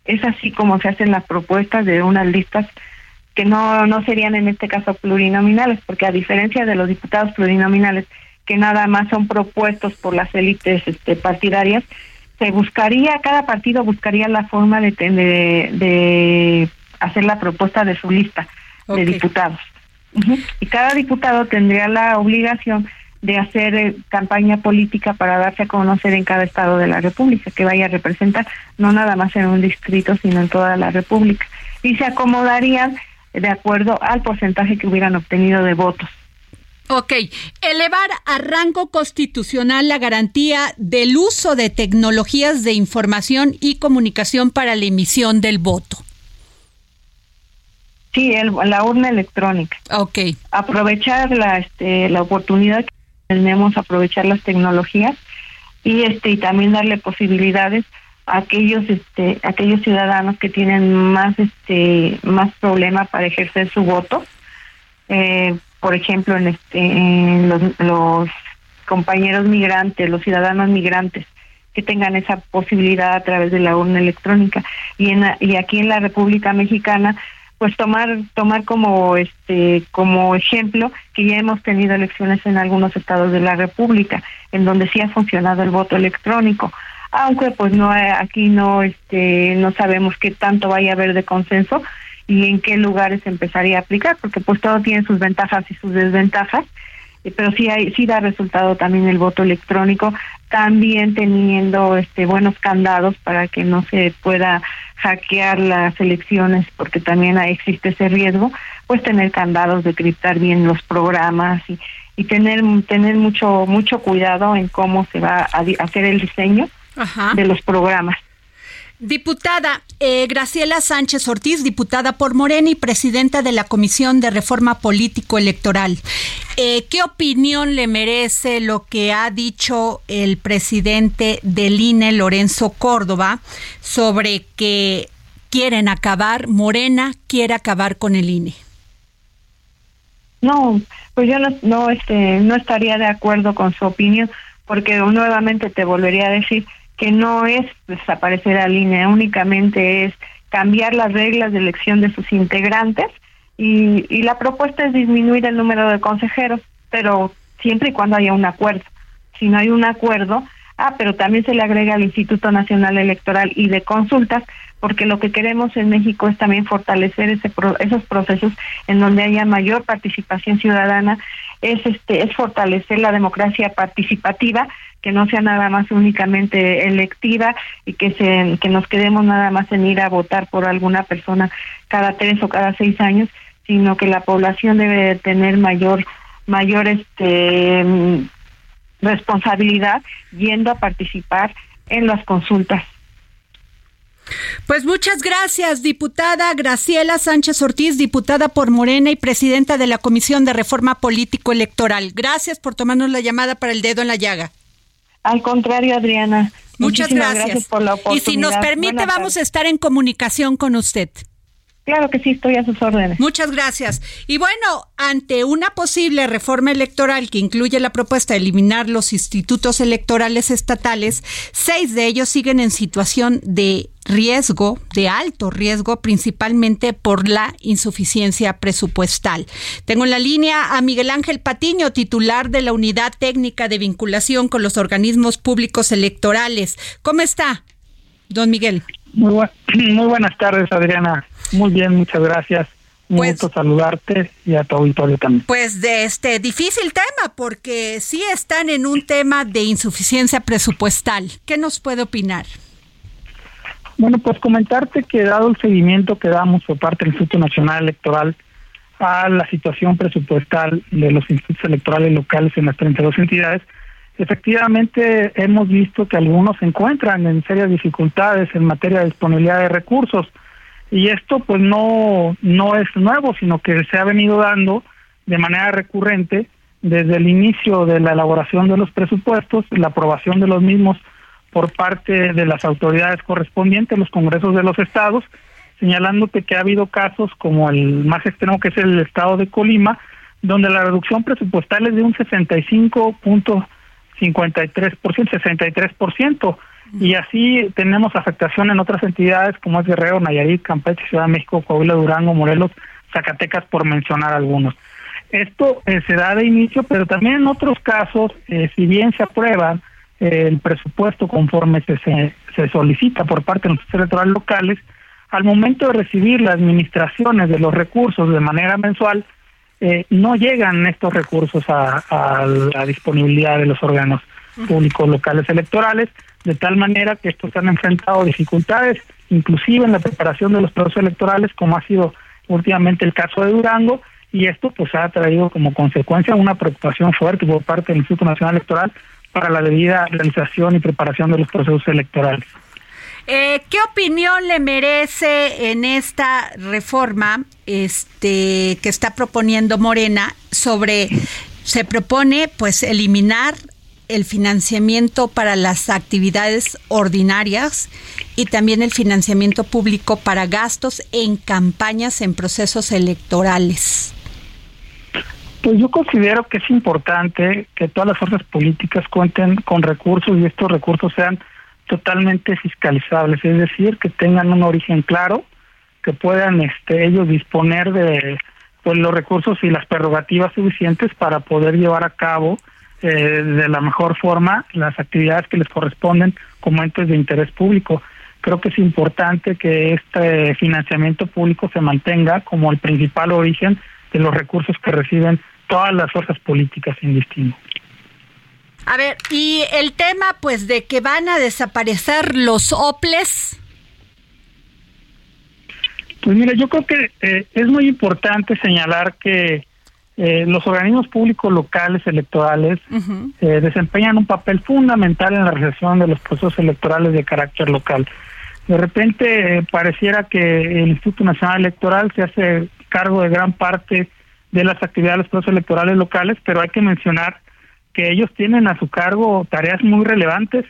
Es 0.08 0.24
así 0.24 0.50
como 0.50 0.80
se 0.80 0.88
hacen 0.88 1.12
las 1.12 1.24
propuestas 1.24 1.84
de 1.84 2.02
unas 2.02 2.26
listas 2.26 2.66
que 3.34 3.44
no, 3.44 3.86
no 3.86 4.02
serían 4.04 4.34
en 4.34 4.48
este 4.48 4.66
caso 4.66 4.94
plurinominales, 4.94 5.78
porque 5.86 6.06
a 6.06 6.10
diferencia 6.10 6.66
de 6.66 6.74
los 6.74 6.88
diputados 6.88 7.32
plurinominales, 7.34 8.04
que 8.44 8.56
nada 8.56 8.88
más 8.88 9.08
son 9.10 9.28
propuestos 9.28 9.94
por 9.94 10.12
las 10.12 10.34
élites 10.34 10.82
este, 10.86 11.14
partidarias, 11.14 11.84
se 12.38 12.50
buscaría, 12.50 13.20
cada 13.22 13.46
partido 13.46 13.84
buscaría 13.84 14.26
la 14.26 14.48
forma 14.48 14.80
de, 14.80 14.90
de, 14.90 16.68
hacer 16.98 17.24
la 17.24 17.38
propuesta 17.38 17.84
de 17.84 17.94
su 17.94 18.10
lista 18.10 18.48
de 18.88 19.04
diputados. 19.04 19.60
Y 20.58 20.66
cada 20.66 20.94
diputado 20.94 21.46
tendría 21.46 21.86
la 21.86 22.18
obligación 22.18 22.88
de 23.22 23.38
hacer 23.38 23.74
eh, 23.74 23.96
campaña 24.08 24.58
política 24.58 25.14
para 25.14 25.38
darse 25.38 25.64
a 25.64 25.66
conocer 25.66 26.12
en 26.14 26.24
cada 26.24 26.44
estado 26.44 26.78
de 26.78 26.86
la 26.86 27.00
República, 27.00 27.50
que 27.50 27.64
vaya 27.64 27.86
a 27.86 27.88
representar, 27.88 28.46
no 28.76 28.92
nada 28.92 29.16
más 29.16 29.34
en 29.36 29.46
un 29.46 29.60
distrito, 29.60 30.16
sino 30.16 30.40
en 30.40 30.48
toda 30.48 30.76
la 30.76 30.90
República. 30.90 31.46
Y 31.82 31.96
se 31.96 32.04
acomodarían 32.04 32.96
de 33.32 33.48
acuerdo 33.48 34.00
al 34.02 34.22
porcentaje 34.22 34.78
que 34.78 34.86
hubieran 34.86 35.16
obtenido 35.16 35.62
de 35.62 35.74
votos. 35.74 36.08
Ok, 36.90 37.12
elevar 37.60 38.08
a 38.24 38.38
rango 38.38 38.90
constitucional 38.90 39.88
la 39.88 39.98
garantía 39.98 40.72
del 40.78 41.18
uso 41.18 41.54
de 41.54 41.68
tecnologías 41.68 42.64
de 42.64 42.72
información 42.72 43.54
y 43.60 43.78
comunicación 43.78 44.50
para 44.50 44.74
la 44.74 44.86
emisión 44.86 45.42
del 45.42 45.58
voto. 45.58 45.98
Sí, 48.14 48.32
la 48.64 48.84
urna 48.84 49.10
electrónica. 49.10 49.76
Ok. 49.90 50.18
Aprovechar 50.50 51.30
la, 51.36 51.58
este, 51.58 52.08
la 52.08 52.22
oportunidad 52.22 52.84
que 52.84 52.97
tenemos, 53.28 53.76
aprovechar 53.76 54.26
las 54.26 54.42
tecnologías 54.42 55.16
y 55.84 56.02
este 56.02 56.30
y 56.30 56.36
también 56.38 56.72
darle 56.72 56.98
posibilidades 56.98 57.84
a 58.26 58.38
aquellos 58.38 58.88
este 58.90 59.38
aquellos 59.42 59.82
ciudadanos 59.82 60.38
que 60.38 60.48
tienen 60.48 60.92
más 60.92 61.38
este 61.38 62.18
más 62.22 62.52
problema 62.60 63.04
para 63.04 63.26
ejercer 63.26 63.68
su 63.70 63.84
voto 63.84 64.24
eh, 65.08 65.56
por 65.80 65.94
ejemplo, 65.94 66.36
en, 66.36 66.48
este, 66.48 67.84
los, 67.84 68.28
compañeros 68.86 69.46
migrantes, 69.46 70.08
los 70.08 70.22
ciudadanos 70.22 70.70
migrantes, 70.70 71.26
que 71.74 71.82
tengan 71.82 72.16
esa 72.16 72.38
posibilidad 72.38 73.12
a 73.12 73.20
través 73.20 73.52
de 73.52 73.60
la 73.60 73.76
urna 73.76 73.98
electrónica. 73.98 74.64
Y, 74.96 75.10
en, 75.10 75.24
y 75.40 75.56
aquí 75.56 75.78
en 75.78 75.90
la 75.90 76.00
República 76.00 76.54
Mexicana, 76.54 77.14
pues 77.58 77.76
tomar 77.76 78.18
tomar 78.34 78.64
como 78.64 79.16
este 79.16 79.82
como 79.90 80.34
ejemplo 80.34 80.92
que 81.12 81.26
ya 81.26 81.36
hemos 81.36 81.62
tenido 81.62 81.94
elecciones 81.94 82.44
en 82.46 82.56
algunos 82.56 82.96
estados 82.96 83.32
de 83.32 83.40
la 83.40 83.56
República 83.56 84.22
en 84.52 84.64
donde 84.64 84.88
sí 84.88 85.00
ha 85.00 85.08
funcionado 85.08 85.62
el 85.62 85.70
voto 85.70 85.96
electrónico. 85.96 86.72
Aunque 87.10 87.50
pues 87.50 87.72
no 87.72 87.90
aquí 87.90 88.48
no 88.48 88.82
este 88.82 89.54
no 89.56 89.72
sabemos 89.72 90.16
qué 90.18 90.30
tanto 90.30 90.68
vaya 90.68 90.90
a 90.90 90.94
haber 90.94 91.14
de 91.14 91.24
consenso 91.24 91.82
y 92.28 92.46
en 92.46 92.60
qué 92.60 92.76
lugares 92.76 93.22
empezaría 93.24 93.78
a 93.78 93.80
aplicar, 93.80 94.16
porque 94.20 94.40
pues 94.40 94.60
todo 94.60 94.80
tiene 94.80 95.02
sus 95.04 95.18
ventajas 95.18 95.64
y 95.70 95.74
sus 95.74 95.92
desventajas, 95.92 96.64
eh, 96.64 96.68
pero 97.36 97.52
sí 97.52 97.68
hay, 97.68 97.92
sí 97.92 98.06
da 98.06 98.20
resultado 98.20 98.76
también 98.76 99.08
el 99.08 99.18
voto 99.18 99.42
electrónico, 99.42 100.12
también 100.48 101.14
teniendo 101.14 101.96
este 101.96 102.26
buenos 102.26 102.58
candados 102.58 103.14
para 103.22 103.48
que 103.48 103.64
no 103.64 103.82
se 103.84 104.14
pueda 104.22 104.62
hackear 104.96 105.58
las 105.58 106.00
elecciones, 106.00 106.66
porque 106.76 107.00
también 107.00 107.38
existe 107.38 107.90
ese 107.90 108.08
riesgo, 108.08 108.52
pues 108.86 109.02
tener 109.02 109.30
candados 109.30 109.84
de 109.84 109.94
criptar 109.94 110.38
bien 110.38 110.66
los 110.66 110.82
programas 110.82 111.62
y, 111.68 111.78
y 112.16 112.24
tener 112.24 112.62
tener 112.86 113.16
mucho 113.16 113.66
mucho 113.66 114.00
cuidado 114.00 114.56
en 114.56 114.68
cómo 114.68 115.06
se 115.12 115.20
va 115.20 115.46
a 115.52 115.64
hacer 115.78 116.04
el 116.04 116.20
diseño 116.20 116.68
de 117.34 117.44
los 117.46 117.62
programas. 117.62 118.16
Diputada 119.00 119.82
eh, 120.00 120.26
Graciela 120.28 120.80
Sánchez 120.80 121.28
Ortiz, 121.28 121.62
diputada 121.62 122.12
por 122.12 122.34
Morena 122.34 122.70
y 122.70 122.74
presidenta 122.74 123.42
de 123.42 123.52
la 123.52 123.62
Comisión 123.62 124.20
de 124.20 124.30
Reforma 124.30 124.80
Político 124.80 125.38
Electoral. 125.38 125.98
Eh, 126.56 126.84
¿Qué 126.90 127.04
opinión 127.04 127.76
le 127.76 127.86
merece 127.86 128.60
lo 128.60 128.86
que 128.86 129.12
ha 129.12 129.30
dicho 129.30 130.00
el 130.08 130.36
presidente 130.36 131.38
del 131.42 131.80
INE, 131.80 132.10
Lorenzo 132.10 132.70
Córdoba, 132.70 133.38
sobre 133.80 134.44
que 134.56 135.08
quieren 135.50 135.88
acabar, 135.88 136.48
Morena 136.48 137.12
quiere 137.28 137.54
acabar 137.54 137.98
con 137.98 138.16
el 138.16 138.28
INE? 138.28 138.54
No, 140.40 140.80
pues 141.14 141.28
yo 141.28 141.38
no, 141.38 141.56
no, 141.62 141.90
este, 141.90 142.40
no 142.40 142.56
estaría 142.56 142.98
de 142.98 143.06
acuerdo 143.06 143.54
con 143.54 143.72
su 143.74 143.84
opinión, 143.84 144.28
porque 144.66 144.96
nuevamente 144.98 145.70
te 145.70 145.84
volvería 145.84 146.26
a 146.26 146.30
decir, 146.30 146.66
que 146.98 147.12
no 147.12 147.46
es 147.46 147.64
desaparecer 147.86 148.56
la 148.56 148.68
línea, 148.68 149.08
únicamente 149.08 150.04
es 150.04 150.14
cambiar 150.50 150.94
las 150.94 151.12
reglas 151.12 151.52
de 151.52 151.58
elección 151.58 152.00
de 152.00 152.12
sus 152.12 152.30
integrantes 152.32 153.06
y, 153.56 154.04
y 154.08 154.22
la 154.22 154.38
propuesta 154.38 154.84
es 154.84 154.92
disminuir 154.92 155.46
el 155.46 155.56
número 155.56 155.88
de 155.88 156.00
consejeros, 156.00 156.60
pero 156.90 157.32
siempre 157.60 157.90
y 157.90 157.92
cuando 157.92 158.16
haya 158.16 158.32
un 158.32 158.44
acuerdo. 158.44 158.84
Si 159.38 159.48
no 159.48 159.58
hay 159.58 159.68
un 159.68 159.84
acuerdo, 159.84 160.44
ah, 160.76 160.94
pero 160.98 161.14
también 161.14 161.44
se 161.44 161.54
le 161.54 161.62
agrega 161.62 161.94
al 161.94 162.02
Instituto 162.02 162.50
Nacional 162.50 162.98
Electoral 162.98 163.52
y 163.54 163.68
de 163.68 163.82
Consultas, 163.82 164.42
porque 164.80 165.06
lo 165.06 165.18
que 165.18 165.32
queremos 165.32 165.76
en 165.76 165.88
México 165.88 166.28
es 166.28 166.38
también 166.38 166.64
fortalecer 166.64 167.30
ese 167.30 167.50
esos 167.80 168.02
procesos 168.04 168.52
en 168.86 169.00
donde 169.00 169.24
haya 169.24 169.44
mayor 169.44 169.84
participación 169.84 170.58
ciudadana, 170.58 171.18
es 171.62 171.84
este 171.84 172.22
es 172.22 172.34
fortalecer 172.34 173.00
la 173.00 173.12
democracia 173.12 173.70
participativa 173.70 174.68
que 175.02 175.12
no 175.12 175.26
sea 175.26 175.40
nada 175.40 175.68
más 175.68 175.90
únicamente 175.90 176.86
electiva 176.86 177.54
y 177.84 177.94
que 177.94 178.12
se 178.12 178.58
que 178.60 178.68
nos 178.68 178.86
quedemos 178.88 179.24
nada 179.24 179.50
más 179.50 179.70
en 179.70 179.86
ir 179.86 180.00
a 180.00 180.08
votar 180.08 180.48
por 180.48 180.66
alguna 180.66 181.04
persona 181.04 181.50
cada 181.88 182.16
tres 182.16 182.42
o 182.42 182.48
cada 182.48 182.74
seis 182.74 183.00
años 183.00 183.28
sino 183.66 183.96
que 183.96 184.06
la 184.06 184.20
población 184.20 184.78
debe 184.78 185.14
tener 185.16 185.56
mayor 185.56 186.04
mayor 186.46 186.88
este 186.88 187.84
responsabilidad 189.00 190.02
yendo 190.32 190.70
a 190.72 190.78
participar 190.78 191.54
en 191.88 192.06
las 192.06 192.24
consultas 192.24 192.82
pues 194.66 194.84
muchas 194.84 195.22
gracias, 195.22 195.82
diputada 195.82 196.52
Graciela 196.52 197.16
Sánchez 197.18 197.62
Ortiz, 197.62 197.96
diputada 197.96 198.48
por 198.48 198.70
Morena 198.70 199.10
y 199.10 199.16
presidenta 199.16 199.78
de 199.78 199.86
la 199.86 199.96
Comisión 199.96 200.44
de 200.44 200.52
Reforma 200.52 200.96
Político 200.96 201.52
Electoral. 201.52 202.12
Gracias 202.14 202.60
por 202.60 202.74
tomarnos 202.74 203.08
la 203.08 203.20
llamada 203.20 203.54
para 203.54 203.72
el 203.72 203.80
dedo 203.80 204.02
en 204.02 204.08
la 204.08 204.16
llaga. 204.16 204.52
Al 205.28 205.42
contrario, 205.42 205.94
Adriana. 205.94 206.52
Muchas 206.78 207.08
gracias. 207.08 207.66
por 207.66 207.82
la 207.82 207.94
oportunidad. 207.94 208.26
Y 208.26 208.30
si 208.30 208.36
nos 208.38 208.56
permite, 208.56 209.04
vamos 209.04 209.36
a 209.36 209.42
estar 209.42 209.66
en 209.66 209.76
comunicación 209.76 210.56
con 210.56 210.74
usted. 210.74 211.10
Claro 211.84 212.08
que 212.08 212.18
sí, 212.18 212.30
estoy 212.30 212.56
a 212.56 212.64
sus 212.64 212.80
órdenes. 212.80 213.20
Muchas 213.20 213.50
gracias. 213.50 214.00
Y 214.26 214.38
bueno, 214.38 214.88
ante 214.96 215.44
una 215.44 215.70
posible 215.70 216.26
reforma 216.26 216.70
electoral 216.70 217.28
que 217.28 217.38
incluye 217.38 217.78
la 217.78 217.90
propuesta 217.90 218.32
de 218.32 218.40
eliminar 218.40 218.88
los 218.88 219.12
institutos 219.12 219.80
electorales 219.80 220.50
estatales, 220.50 221.22
seis 221.52 221.94
de 221.94 222.06
ellos 222.06 222.30
siguen 222.30 222.58
en 222.60 222.70
situación 222.70 223.40
de 223.42 223.90
riesgo, 224.08 224.78
de 224.94 225.08
alto 225.08 225.50
riesgo, 225.50 226.00
principalmente 226.00 226.92
por 226.92 227.28
la 227.28 227.54
insuficiencia 227.60 228.54
presupuestal. 228.58 229.46
Tengo 229.84 230.04
en 230.04 230.10
la 230.10 230.18
línea 230.18 230.76
a 230.76 230.80
Miguel 230.80 231.10
Ángel 231.10 231.40
Patiño, 231.40 231.92
titular 231.92 232.50
de 232.50 232.62
la 232.62 232.72
Unidad 232.72 233.12
Técnica 233.18 233.68
de 233.68 233.78
Vinculación 233.78 234.48
con 234.48 234.62
los 234.62 234.76
Organismos 234.76 235.38
Públicos 235.38 235.92
Electorales. 235.92 236.78
¿Cómo 237.02 237.20
está, 237.20 237.64
don 238.28 238.50
Miguel? 238.50 238.82
Muy, 239.12 239.46
muy 239.74 240.06
buenas 240.06 240.36
tardes, 240.38 240.70
Adriana. 240.72 241.26
Muy 241.52 241.70
bien, 241.70 241.94
muchas 241.94 242.22
gracias. 242.22 242.68
Un 243.10 243.16
pues, 243.18 243.40
gusto 243.40 243.50
saludarte 243.54 244.30
y 244.44 244.54
a 244.54 244.64
tu 244.64 244.76
auditorio 244.76 245.16
también. 245.16 245.42
Pues 245.46 245.80
de 245.80 246.04
este 246.04 246.38
difícil 246.40 246.92
tema, 246.92 247.34
porque 247.34 248.00
sí 248.00 248.22
están 248.32 248.68
en 248.68 248.84
un 248.84 249.06
tema 249.06 249.46
de 249.46 249.62
insuficiencia 249.62 250.40
presupuestal. 250.40 251.30
¿Qué 251.46 251.56
nos 251.56 251.80
puede 251.80 252.02
opinar? 252.02 252.44
Bueno, 253.98 254.18
pues 254.18 254.38
comentarte 254.38 255.02
que 255.02 255.24
dado 255.24 255.48
el 255.48 255.56
seguimiento 255.56 256.20
que 256.20 256.28
damos 256.28 256.62
por 256.64 256.78
parte 256.78 257.04
del 257.04 257.14
Instituto 257.14 257.40
Nacional 257.40 257.82
Electoral 257.82 258.36
a 259.00 259.28
la 259.28 259.44
situación 259.50 259.96
presupuestal 259.96 260.84
de 260.92 261.10
los 261.10 261.28
institutos 261.28 261.64
electorales 261.64 262.12
locales 262.12 262.52
en 262.56 262.66
las 262.66 262.76
32 262.76 263.18
entidades, 263.18 263.62
efectivamente 264.16 265.32
hemos 265.34 265.68
visto 265.68 266.06
que 266.06 266.16
algunos 266.16 266.56
se 266.58 266.66
encuentran 266.66 267.26
en 267.26 267.42
serias 267.42 267.70
dificultades 267.70 268.48
en 268.54 268.64
materia 268.64 269.00
de 269.00 269.06
disponibilidad 269.06 269.58
de 269.58 269.68
recursos. 269.68 270.28
Y 270.92 271.08
esto 271.08 271.40
pues 271.40 271.60
no 271.60 272.36
no 272.40 272.76
es 272.76 272.88
nuevo 272.94 273.34
sino 273.38 273.58
que 273.58 273.84
se 273.90 273.98
ha 273.98 274.04
venido 274.04 274.38
dando 274.38 274.84
de 275.26 275.38
manera 275.38 275.72
recurrente 275.72 276.46
desde 276.82 277.16
el 277.16 277.28
inicio 277.28 277.84
de 277.84 277.98
la 277.98 278.12
elaboración 278.12 278.68
de 278.68 278.76
los 278.76 278.90
presupuestos 278.92 279.66
la 279.70 279.88
aprobación 279.88 280.40
de 280.40 280.46
los 280.46 280.62
mismos 280.62 280.96
por 281.50 281.72
parte 281.72 282.32
de 282.32 282.46
las 282.46 282.64
autoridades 282.64 283.22
correspondientes 283.22 283.98
los 283.98 284.10
congresos 284.10 284.54
de 284.54 284.62
los 284.62 284.78
estados 284.78 285.24
señalándote 285.80 286.42
que 286.42 286.56
ha 286.56 286.60
habido 286.60 286.86
casos 286.86 287.30
como 287.38 287.70
el 287.70 288.04
más 288.04 288.24
extremo 288.26 288.60
que 288.60 288.68
es 288.68 288.76
el 288.76 289.00
estado 289.00 289.36
de 289.36 289.48
Colima 289.48 289.98
donde 290.42 290.70
la 290.70 290.84
reducción 290.84 291.24
presupuestal 291.24 291.86
es 291.86 291.96
de 291.96 292.02
un 292.02 292.14
65.53%, 292.14 293.66
63%, 294.20 296.56
y 297.00 297.14
así 297.14 297.70
tenemos 297.74 298.14
afectación 298.14 298.70
en 298.70 298.80
otras 298.80 299.02
entidades 299.02 299.56
como 299.58 299.80
es 299.80 299.86
Guerrero, 299.86 300.20
Nayarit, 300.20 300.62
Campeche, 300.62 301.06
Ciudad 301.08 301.24
de 301.24 301.32
México, 301.32 301.62
Coahuila, 301.62 301.94
Durango, 301.94 302.34
Morelos, 302.34 302.70
Zacatecas, 303.12 303.64
por 303.66 303.84
mencionar 303.84 304.32
algunos. 304.32 304.74
Esto 305.30 305.82
eh, 305.84 306.00
se 306.06 306.14
da 306.14 306.34
de 306.34 306.46
inicio, 306.46 306.82
pero 306.84 307.04
también 307.04 307.34
en 307.36 307.46
otros 307.46 307.78
casos, 307.80 308.32
eh, 308.46 308.70
si 308.74 308.86
bien 308.86 309.12
se 309.12 309.22
aprueba 309.22 309.74
eh, 309.74 309.78
el 310.20 310.58
presupuesto 310.58 311.28
conforme 311.28 311.82
se, 311.82 311.96
se, 312.56 312.68
solicita 312.70 313.24
por 313.24 313.42
parte 313.42 313.68
de 313.68 313.74
los 313.74 313.84
electorales 313.92 314.32
locales, 314.32 314.78
al 315.30 315.44
momento 315.44 315.86
de 315.86 315.92
recibir 315.92 316.40
las 316.40 316.54
administraciones 316.54 317.48
de 317.48 317.58
los 317.58 317.72
recursos 317.72 318.30
de 318.32 318.40
manera 318.40 318.76
mensual, 318.76 319.24
no 320.10 320.34
llegan 320.34 320.86
estos 320.86 321.12
recursos 321.14 321.64
a, 321.68 322.46
la 322.74 322.84
disponibilidad 322.86 323.58
de 323.58 323.66
los 323.66 323.80
órganos 323.82 324.20
públicos 324.66 325.08
locales 325.08 325.48
electorales, 325.48 326.08
de 326.44 326.54
tal 326.54 326.76
manera 326.76 327.14
que 327.16 327.28
estos 327.28 327.54
han 327.56 327.68
enfrentado 327.68 328.24
dificultades, 328.24 329.00
inclusive 329.30 329.84
en 329.84 329.92
la 329.92 330.00
preparación 330.00 330.52
de 330.52 330.62
los 330.62 330.72
procesos 330.72 331.02
electorales, 331.02 331.52
como 331.54 331.76
ha 331.76 331.82
sido 331.82 332.14
últimamente 332.48 333.04
el 333.04 333.14
caso 333.14 333.44
de 333.44 333.52
Durango, 333.52 334.02
y 334.32 334.46
esto 334.46 334.70
pues 334.70 334.94
ha 334.94 335.08
traído 335.10 335.48
como 335.48 335.72
consecuencia 335.72 336.34
una 336.34 336.54
preocupación 336.56 337.12
fuerte 337.12 337.46
por 337.46 337.62
parte 337.62 337.92
del 337.92 337.98
Instituto 337.98 338.24
Nacional 338.24 338.56
Electoral 338.56 338.92
para 339.32 339.50
la 339.50 339.62
debida 339.62 340.06
realización 340.06 340.76
y 340.76 340.80
preparación 340.80 341.30
de 341.32 341.38
los 341.38 341.48
procesos 341.48 341.86
electorales. 341.86 342.46
Eh, 343.26 343.62
¿Qué 343.68 343.76
opinión 343.90 344.48
le 344.48 344.58
merece 344.58 345.70
en 345.70 345.84
esta 345.84 346.50
reforma 346.56 347.44
este, 347.66 348.78
que 348.80 348.88
está 348.88 349.14
proponiendo 349.14 349.76
Morena 349.76 350.34
sobre, 350.50 351.10
se 351.62 351.84
propone 351.84 352.48
pues 352.48 352.82
eliminar 352.82 353.54
el 354.08 354.24
financiamiento 354.24 355.28
para 355.28 355.56
las 355.56 355.90
actividades 355.90 356.78
ordinarias 356.88 357.90
y 358.36 358.46
también 358.46 358.82
el 358.82 358.92
financiamiento 358.92 359.64
público 359.64 360.16
para 360.16 360.46
gastos 360.46 361.02
en 361.12 361.36
campañas 361.36 362.22
en 362.22 362.32
procesos 362.32 362.90
electorales. 362.92 364.14
Pues 365.62 365.78
yo 365.78 365.88
considero 365.90 366.44
que 366.44 366.58
es 366.58 366.70
importante 366.70 367.66
que 367.74 367.88
todas 367.88 368.08
las 368.08 368.18
fuerzas 368.18 368.42
políticas 368.44 369.06
cuenten 369.08 369.56
con 369.56 369.82
recursos 369.82 370.36
y 370.38 370.44
estos 370.44 370.70
recursos 370.70 371.12
sean 371.14 371.38
totalmente 371.88 372.56
fiscalizables, 372.56 373.44
es 373.44 373.58
decir, 373.58 373.98
que 373.98 374.10
tengan 374.10 374.52
un 374.52 374.62
origen 374.62 375.02
claro, 375.02 375.44
que 376.02 376.12
puedan 376.12 376.60
este, 376.60 377.06
ellos 377.06 377.26
disponer 377.28 377.92
de 377.92 378.38
pues, 378.84 378.98
los 378.98 379.12
recursos 379.12 379.58
y 379.62 379.70
las 379.70 379.84
prerrogativas 379.86 380.52
suficientes 380.54 381.12
para 381.14 381.40
poder 381.40 381.76
llevar 381.76 382.04
a 382.04 382.10
cabo 382.10 382.56
eh, 383.02 383.08
de 383.08 383.68
la 383.68 383.80
mejor 383.80 384.16
forma 384.16 384.64
las 384.72 384.98
actividades 384.98 385.48
que 385.48 385.56
les 385.56 385.68
corresponden 385.68 386.34
como 386.60 386.82
entes 386.82 387.08
de 387.08 387.16
interés 387.16 387.50
público. 387.50 388.02
Creo 388.40 388.60
que 388.60 388.68
es 388.68 388.78
importante 388.78 389.56
que 389.56 389.94
este 389.94 390.54
financiamiento 390.54 391.26
público 391.26 391.68
se 391.72 391.80
mantenga 391.80 392.42
como 392.42 392.70
el 392.70 392.78
principal 392.78 393.32
origen 393.32 393.78
de 394.12 394.18
los 394.18 394.34
recursos 394.34 394.76
que 394.82 394.90
reciben 394.90 395.40
todas 395.68 395.92
las 395.92 396.10
fuerzas 396.12 396.38
políticas 396.40 396.96
sin 397.00 397.14
distingo. 397.14 397.56
A 398.86 398.96
ver, 398.96 399.16
y 399.30 399.64
el 399.72 399.92
tema 399.92 400.36
pues 400.40 400.66
de 400.66 400.84
que 400.84 401.00
van 401.00 401.28
a 401.28 401.38
desaparecer 401.38 402.34
los 402.34 402.72
OPLES. 402.72 403.60
Pues 406.22 406.36
mira, 406.36 406.54
yo 406.54 406.68
creo 406.68 406.86
que 406.86 407.10
eh, 407.20 407.46
es 407.52 407.66
muy 407.66 407.86
importante 407.86 408.56
señalar 408.56 409.14
que 409.20 409.66
eh, 410.20 410.44
los 410.46 410.66
organismos 410.66 411.06
públicos 411.06 411.52
locales 411.52 412.04
electorales 412.04 412.80
eh, 413.40 413.60
desempeñan 413.60 414.16
un 414.16 414.26
papel 414.26 414.58
fundamental 414.58 415.32
en 415.32 415.44
la 415.44 415.52
realización 415.52 416.00
de 416.00 416.08
los 416.08 416.18
procesos 416.18 416.58
electorales 416.58 417.12
de 417.12 417.22
carácter 417.22 417.70
local. 417.70 418.04
De 418.66 418.76
repente 418.76 419.58
eh, 419.58 419.66
pareciera 419.70 420.24
que 420.24 420.82
el 420.82 420.88
Instituto 420.88 421.22
Nacional 421.22 421.60
Electoral 421.60 422.12
se 422.16 422.22
hace 422.22 422.68
cargo 422.88 423.22
de 423.22 423.28
gran 423.28 423.52
parte 423.52 424.08
de 424.52 424.64
las 424.64 424.82
actividades 424.82 425.18
de 425.18 425.22
los 425.24 425.30
procesos 425.30 425.52
electorales 425.52 425.96
locales, 425.96 426.38
pero 426.44 426.60
hay 426.60 426.68
que 426.68 426.80
mencionar 426.80 427.40
que 427.92 428.10
ellos 428.10 428.30
tienen 428.36 428.68
a 428.68 428.78
su 428.78 428.88
cargo 428.88 429.46
tareas 429.50 429.82
muy 429.82 430.04
relevantes, 430.04 430.64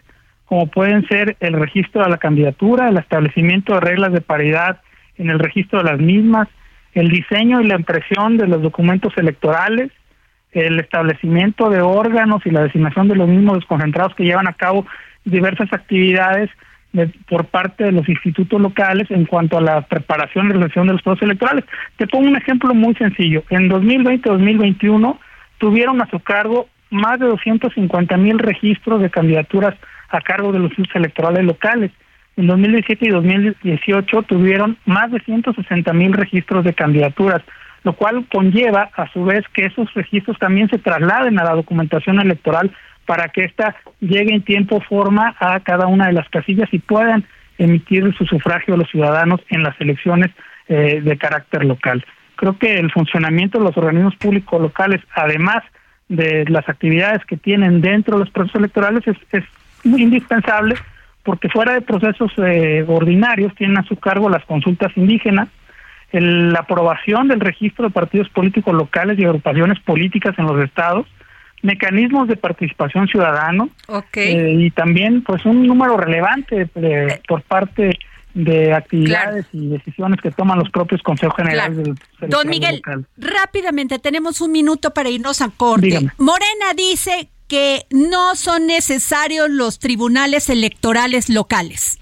como 0.46 0.66
pueden 0.66 1.06
ser 1.08 1.36
el 1.40 1.52
registro 1.54 2.02
de 2.02 2.10
la 2.10 2.18
candidatura, 2.18 2.88
el 2.88 2.96
establecimiento 2.96 3.74
de 3.74 3.80
reglas 3.80 4.12
de 4.12 4.20
paridad 4.20 4.80
en 5.16 5.30
el 5.30 5.38
registro 5.38 5.82
de 5.82 5.90
las 5.90 6.00
mismas, 6.00 6.48
el 6.94 7.08
diseño 7.08 7.60
y 7.60 7.66
la 7.66 7.76
impresión 7.76 8.38
de 8.38 8.46
los 8.46 8.62
documentos 8.62 9.12
electorales, 9.16 9.92
el 10.52 10.80
establecimiento 10.80 11.68
de 11.68 11.82
órganos 11.82 12.44
y 12.46 12.50
la 12.50 12.62
designación 12.62 13.08
de 13.08 13.16
los 13.16 13.28
mismos 13.28 13.58
desconcentrados 13.58 14.14
que 14.14 14.24
llevan 14.24 14.48
a 14.48 14.54
cabo 14.54 14.86
diversas 15.24 15.70
actividades 15.72 16.50
por 17.06 17.46
parte 17.46 17.84
de 17.84 17.92
los 17.92 18.08
institutos 18.08 18.60
locales 18.60 19.10
en 19.10 19.24
cuanto 19.24 19.58
a 19.58 19.60
la 19.60 19.82
preparación 19.82 20.46
y 20.46 20.50
realización 20.50 20.88
de 20.88 20.94
los 20.94 21.02
procesos 21.02 21.26
electorales. 21.26 21.64
Te 21.96 22.06
pongo 22.06 22.28
un 22.28 22.36
ejemplo 22.36 22.74
muy 22.74 22.94
sencillo. 22.94 23.44
En 23.50 23.70
2020-2021 23.70 25.18
tuvieron 25.58 26.02
a 26.02 26.10
su 26.10 26.20
cargo 26.20 26.68
más 26.90 27.18
de 27.18 27.26
250 27.26 28.16
mil 28.16 28.38
registros 28.38 29.00
de 29.00 29.10
candidaturas 29.10 29.74
a 30.08 30.20
cargo 30.20 30.52
de 30.52 30.58
los 30.58 30.70
institutos 30.70 30.96
electorales 30.96 31.44
locales. 31.44 31.90
En 32.36 32.46
2017 32.46 33.06
y 33.06 33.10
2018 33.10 34.22
tuvieron 34.22 34.76
más 34.86 35.10
de 35.10 35.20
160 35.20 35.92
mil 35.92 36.12
registros 36.12 36.64
de 36.64 36.72
candidaturas, 36.72 37.42
lo 37.82 37.94
cual 37.94 38.26
conlleva 38.32 38.90
a 38.96 39.10
su 39.12 39.24
vez 39.24 39.44
que 39.52 39.66
esos 39.66 39.92
registros 39.94 40.38
también 40.38 40.68
se 40.68 40.78
trasladen 40.78 41.38
a 41.38 41.44
la 41.44 41.54
documentación 41.54 42.20
electoral 42.20 42.70
para 43.08 43.30
que 43.30 43.44
ésta 43.44 43.74
llegue 44.00 44.34
en 44.34 44.42
tiempo 44.42 44.82
forma 44.82 45.34
a 45.40 45.58
cada 45.60 45.86
una 45.86 46.08
de 46.08 46.12
las 46.12 46.28
casillas 46.28 46.68
y 46.72 46.78
puedan 46.78 47.24
emitir 47.56 48.14
su 48.18 48.26
sufragio 48.26 48.74
a 48.74 48.76
los 48.76 48.90
ciudadanos 48.90 49.40
en 49.48 49.62
las 49.62 49.80
elecciones 49.80 50.30
eh, 50.68 51.00
de 51.02 51.16
carácter 51.16 51.64
local. 51.64 52.04
Creo 52.36 52.58
que 52.58 52.78
el 52.78 52.92
funcionamiento 52.92 53.58
de 53.58 53.64
los 53.64 53.78
organismos 53.78 54.14
públicos 54.16 54.60
locales, 54.60 55.00
además 55.14 55.62
de 56.10 56.44
las 56.50 56.68
actividades 56.68 57.24
que 57.24 57.38
tienen 57.38 57.80
dentro 57.80 58.18
de 58.18 58.24
los 58.24 58.30
procesos 58.30 58.60
electorales, 58.60 59.02
es, 59.06 59.16
es 59.32 59.44
indispensable 59.84 60.74
porque 61.22 61.48
fuera 61.48 61.72
de 61.72 61.80
procesos 61.80 62.30
eh, 62.36 62.84
ordinarios 62.86 63.54
tienen 63.54 63.78
a 63.78 63.84
su 63.84 63.96
cargo 63.96 64.28
las 64.28 64.44
consultas 64.44 64.92
indígenas, 64.96 65.48
la 66.12 66.58
aprobación 66.58 67.28
del 67.28 67.40
registro 67.40 67.86
de 67.86 67.90
partidos 67.90 68.28
políticos 68.28 68.74
locales 68.74 69.18
y 69.18 69.24
agrupaciones 69.24 69.80
políticas 69.80 70.38
en 70.38 70.44
los 70.44 70.62
estados, 70.62 71.06
mecanismos 71.62 72.28
de 72.28 72.36
participación 72.36 73.08
ciudadano 73.08 73.68
eh, 74.14 74.54
y 74.58 74.70
también 74.70 75.22
pues 75.22 75.44
un 75.44 75.66
número 75.66 75.96
relevante 75.96 76.66
por 77.26 77.42
parte 77.42 77.98
de 78.34 78.72
actividades 78.72 79.46
y 79.52 79.68
decisiones 79.68 80.20
que 80.20 80.30
toman 80.30 80.58
los 80.58 80.70
propios 80.70 81.02
consejos 81.02 81.34
generales 81.36 81.76
del 81.76 81.96
Don 82.28 82.48
Miguel, 82.48 82.82
rápidamente 83.16 83.98
tenemos 83.98 84.40
un 84.40 84.52
minuto 84.52 84.92
para 84.94 85.08
irnos 85.08 85.40
a 85.40 85.48
corte. 85.48 85.98
Morena 86.18 86.74
dice 86.76 87.30
que 87.48 87.86
no 87.90 88.36
son 88.36 88.66
necesarios 88.66 89.50
los 89.50 89.78
tribunales 89.78 90.50
electorales 90.50 91.30
locales? 91.30 91.98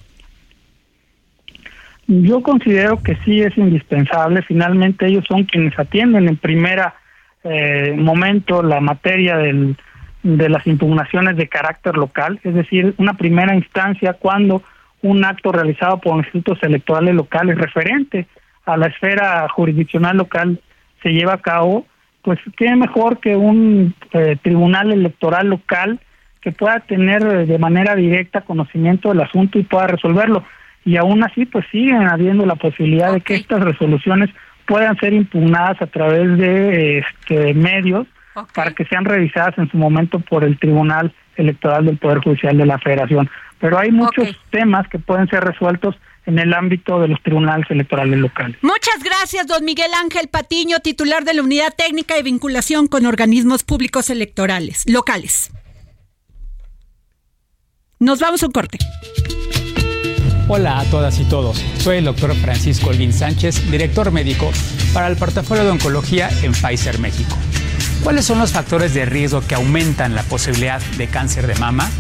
Yo 2.08 2.42
considero 2.42 3.02
que 3.02 3.16
sí 3.24 3.40
es 3.40 3.56
indispensable. 3.56 4.42
Finalmente 4.42 5.06
ellos 5.06 5.24
son 5.26 5.44
quienes 5.44 5.76
atienden 5.78 6.28
en 6.28 6.36
primera 6.36 6.94
eh, 7.44 7.94
momento 7.96 8.62
la 8.62 8.80
materia 8.80 9.36
del, 9.36 9.76
de 10.22 10.48
las 10.48 10.66
impugnaciones 10.66 11.36
de 11.36 11.48
carácter 11.48 11.96
local, 11.96 12.40
es 12.42 12.54
decir, 12.54 12.94
una 12.98 13.14
primera 13.14 13.54
instancia 13.54 14.14
cuando 14.14 14.62
un 15.02 15.24
acto 15.24 15.52
realizado 15.52 15.98
por 15.98 16.16
institutos 16.16 16.58
electorales 16.62 17.14
locales 17.14 17.56
referente 17.56 18.26
a 18.64 18.76
la 18.76 18.88
esfera 18.88 19.48
jurisdiccional 19.48 20.16
local 20.16 20.60
se 21.02 21.10
lleva 21.10 21.34
a 21.34 21.42
cabo, 21.42 21.86
pues 22.22 22.40
qué 22.56 22.74
mejor 22.74 23.20
que 23.20 23.36
un 23.36 23.94
eh, 24.12 24.36
tribunal 24.42 24.92
electoral 24.92 25.48
local 25.48 26.00
que 26.40 26.50
pueda 26.50 26.80
tener 26.80 27.46
de 27.46 27.58
manera 27.58 27.94
directa 27.94 28.40
conocimiento 28.40 29.10
del 29.10 29.20
asunto 29.20 29.58
y 29.58 29.64
pueda 29.64 29.86
resolverlo. 29.86 30.44
Y 30.84 30.96
aún 30.96 31.22
así, 31.24 31.44
pues 31.44 31.66
siguen 31.70 32.08
habiendo 32.08 32.46
la 32.46 32.54
posibilidad 32.54 33.12
de 33.12 33.20
que 33.20 33.34
estas 33.34 33.60
resoluciones 33.60 34.30
puedan 34.66 34.96
ser 34.98 35.12
impugnadas 35.12 35.80
a 35.80 35.86
través 35.86 36.36
de 36.38 36.98
este, 36.98 37.54
medios 37.54 38.06
para 38.54 38.72
que 38.72 38.84
sean 38.84 39.04
revisadas 39.04 39.56
en 39.58 39.70
su 39.70 39.76
momento 39.78 40.20
por 40.20 40.44
el 40.44 40.58
Tribunal 40.58 41.14
Electoral 41.36 41.86
del 41.86 41.98
Poder 41.98 42.18
Judicial 42.18 42.56
de 42.56 42.66
la 42.66 42.78
Federación. 42.78 43.30
Pero 43.58 43.78
hay 43.78 43.90
muchos 43.90 44.28
temas 44.50 44.86
que 44.88 44.98
pueden 44.98 45.28
ser 45.28 45.42
resueltos 45.42 45.96
en 46.26 46.38
el 46.38 46.52
ámbito 46.52 47.00
de 47.00 47.08
los 47.08 47.22
tribunales 47.22 47.70
electorales 47.70 48.18
locales. 48.18 48.56
Muchas 48.60 49.02
gracias, 49.02 49.46
don 49.46 49.64
Miguel 49.64 49.90
Ángel 50.02 50.28
Patiño, 50.28 50.80
titular 50.80 51.24
de 51.24 51.34
la 51.34 51.42
Unidad 51.42 51.72
Técnica 51.76 52.16
de 52.16 52.24
Vinculación 52.24 52.88
con 52.88 53.06
Organismos 53.06 53.62
Públicos 53.62 54.10
Electorales 54.10 54.84
Locales. 54.86 55.52
Nos 57.98 58.20
vamos 58.20 58.42
a 58.42 58.46
un 58.46 58.52
corte. 58.52 58.78
Hola 60.48 60.78
a 60.78 60.84
todas 60.84 61.18
y 61.18 61.24
todos. 61.24 61.60
Soy 61.80 61.96
el 61.96 62.04
doctor 62.04 62.32
Francisco 62.36 62.90
Olguín 62.90 63.12
Sánchez, 63.12 63.68
director 63.68 64.12
médico 64.12 64.52
para 64.94 65.08
el 65.08 65.16
portafolio 65.16 65.64
de 65.64 65.70
oncología 65.70 66.30
en 66.42 66.52
Pfizer 66.52 67.00
México. 67.00 67.36
¿Cuáles 68.04 68.26
son 68.26 68.38
los 68.38 68.52
factores 68.52 68.94
de 68.94 69.06
riesgo 69.06 69.40
que 69.40 69.56
aumentan 69.56 70.14
la 70.14 70.22
posibilidad 70.22 70.80
de 70.98 71.08
cáncer 71.08 71.48
de 71.48 71.56
mama? 71.56 71.90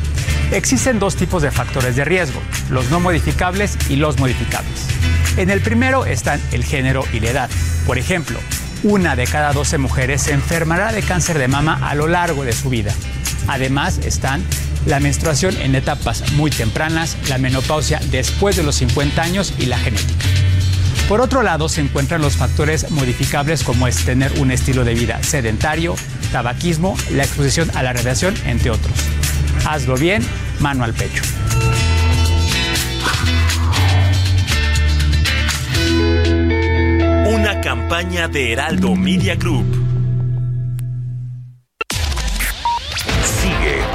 Existen 0.52 1.00
dos 1.00 1.16
tipos 1.16 1.42
de 1.42 1.50
factores 1.50 1.96
de 1.96 2.04
riesgo, 2.04 2.40
los 2.70 2.88
no 2.88 3.00
modificables 3.00 3.76
y 3.90 3.96
los 3.96 4.20
modificables. 4.20 4.86
En 5.36 5.50
el 5.50 5.60
primero 5.60 6.06
están 6.06 6.40
el 6.52 6.62
género 6.62 7.02
y 7.12 7.18
la 7.18 7.30
edad. 7.30 7.50
Por 7.84 7.98
ejemplo, 7.98 8.38
una 8.84 9.16
de 9.16 9.26
cada 9.26 9.52
12 9.54 9.78
mujeres 9.78 10.22
se 10.22 10.32
enfermará 10.32 10.92
de 10.92 11.02
cáncer 11.02 11.38
de 11.38 11.48
mama 11.48 11.80
a 11.82 11.96
lo 11.96 12.06
largo 12.06 12.44
de 12.44 12.52
su 12.52 12.70
vida. 12.70 12.94
Además 13.48 13.98
están 14.04 14.44
la 14.86 15.00
menstruación 15.00 15.56
en 15.60 15.74
etapas 15.74 16.32
muy 16.32 16.50
tempranas, 16.50 17.16
la 17.28 17.38
menopausia 17.38 18.00
después 18.10 18.56
de 18.56 18.62
los 18.62 18.76
50 18.76 19.22
años 19.22 19.52
y 19.58 19.66
la 19.66 19.78
genética. 19.78 20.24
Por 21.08 21.20
otro 21.20 21.42
lado, 21.42 21.68
se 21.68 21.80
encuentran 21.80 22.20
los 22.20 22.36
factores 22.36 22.90
modificables 22.90 23.62
como 23.62 23.86
es 23.86 24.04
tener 24.04 24.32
un 24.40 24.50
estilo 24.50 24.84
de 24.84 24.94
vida 24.94 25.22
sedentario, 25.22 25.94
tabaquismo, 26.32 26.96
la 27.12 27.22
exposición 27.22 27.70
a 27.74 27.82
la 27.82 27.92
radiación, 27.92 28.34
entre 28.44 28.70
otros. 28.70 28.92
Hazlo 29.64 29.96
bien, 29.96 30.24
mano 30.58 30.82
al 30.82 30.94
pecho. 30.94 31.22
Una 37.28 37.60
campaña 37.60 38.26
de 38.26 38.52
Heraldo 38.52 38.96
Media 38.96 39.36
Group. 39.36 39.85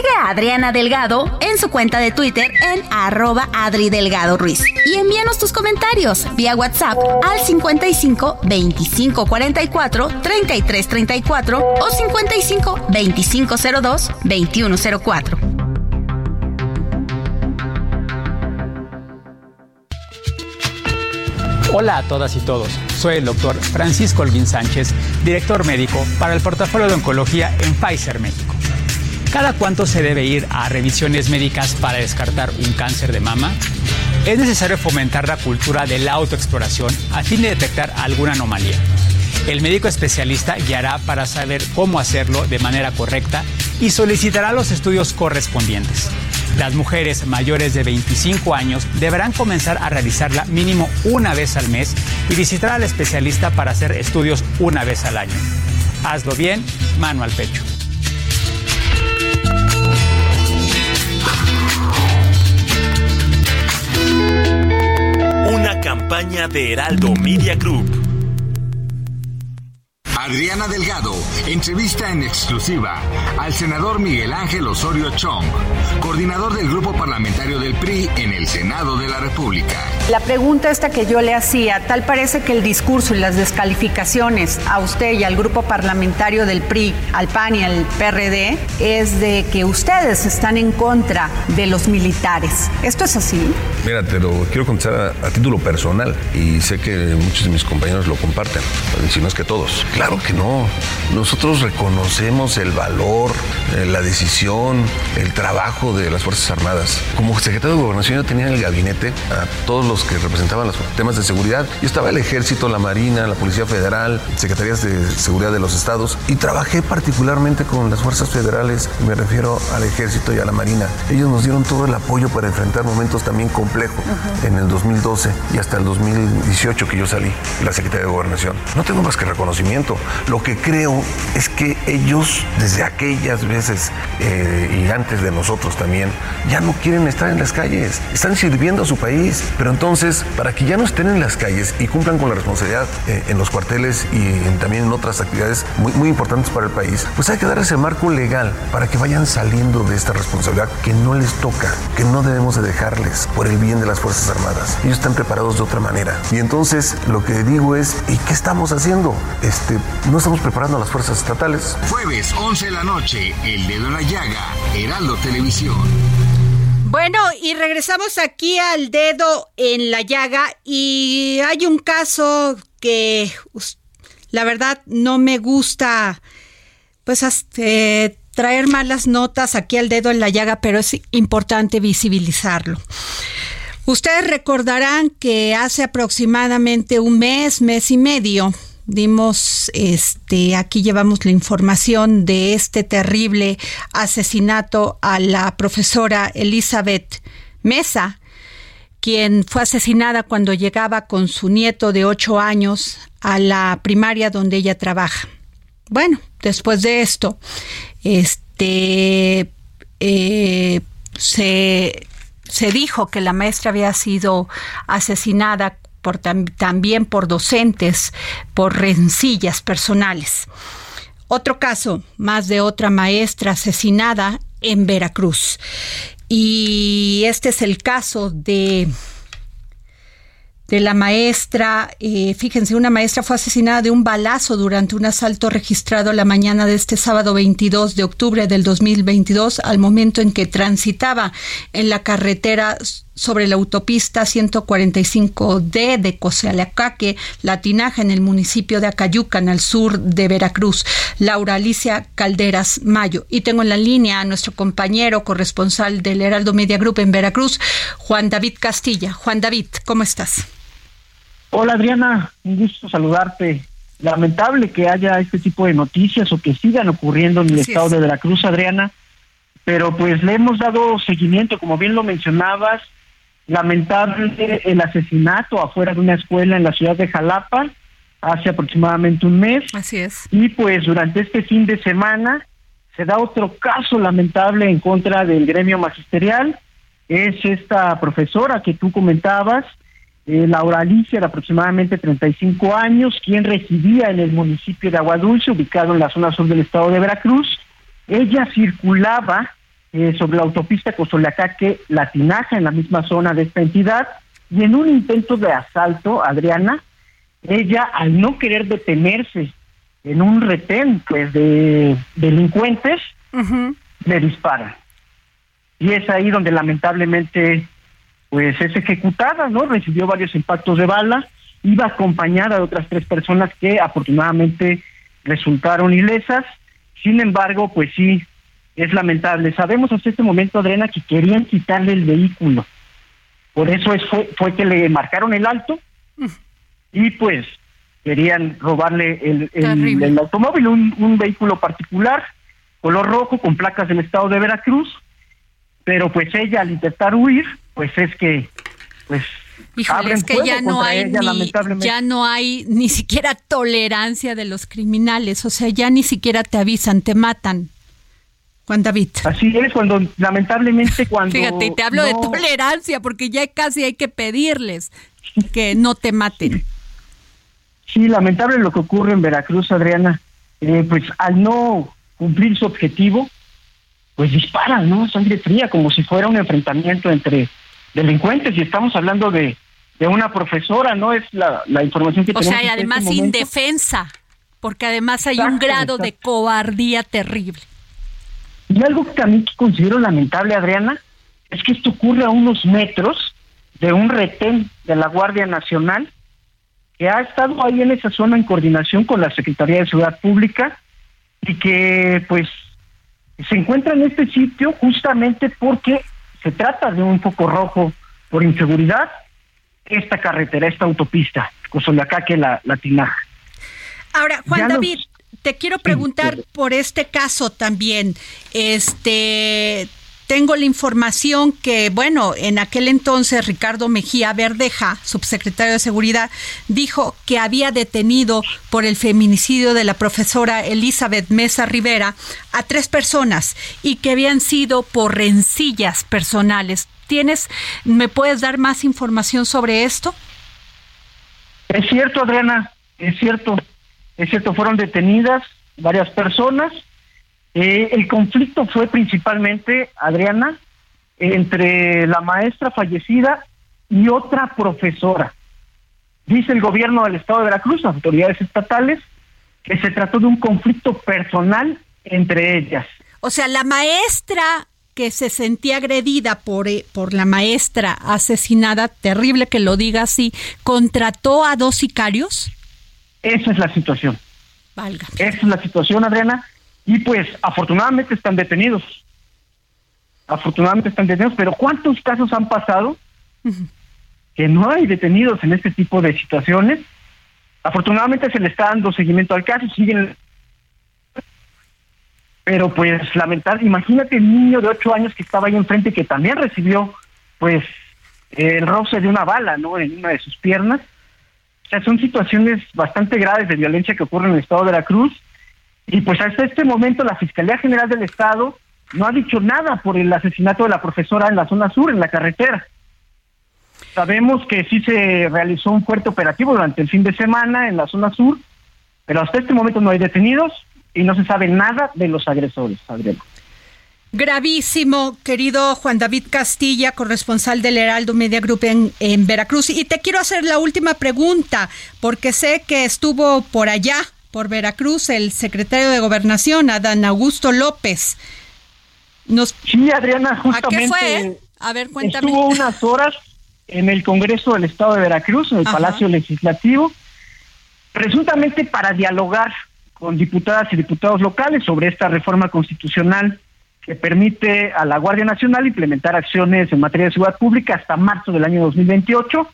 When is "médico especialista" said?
39.62-40.56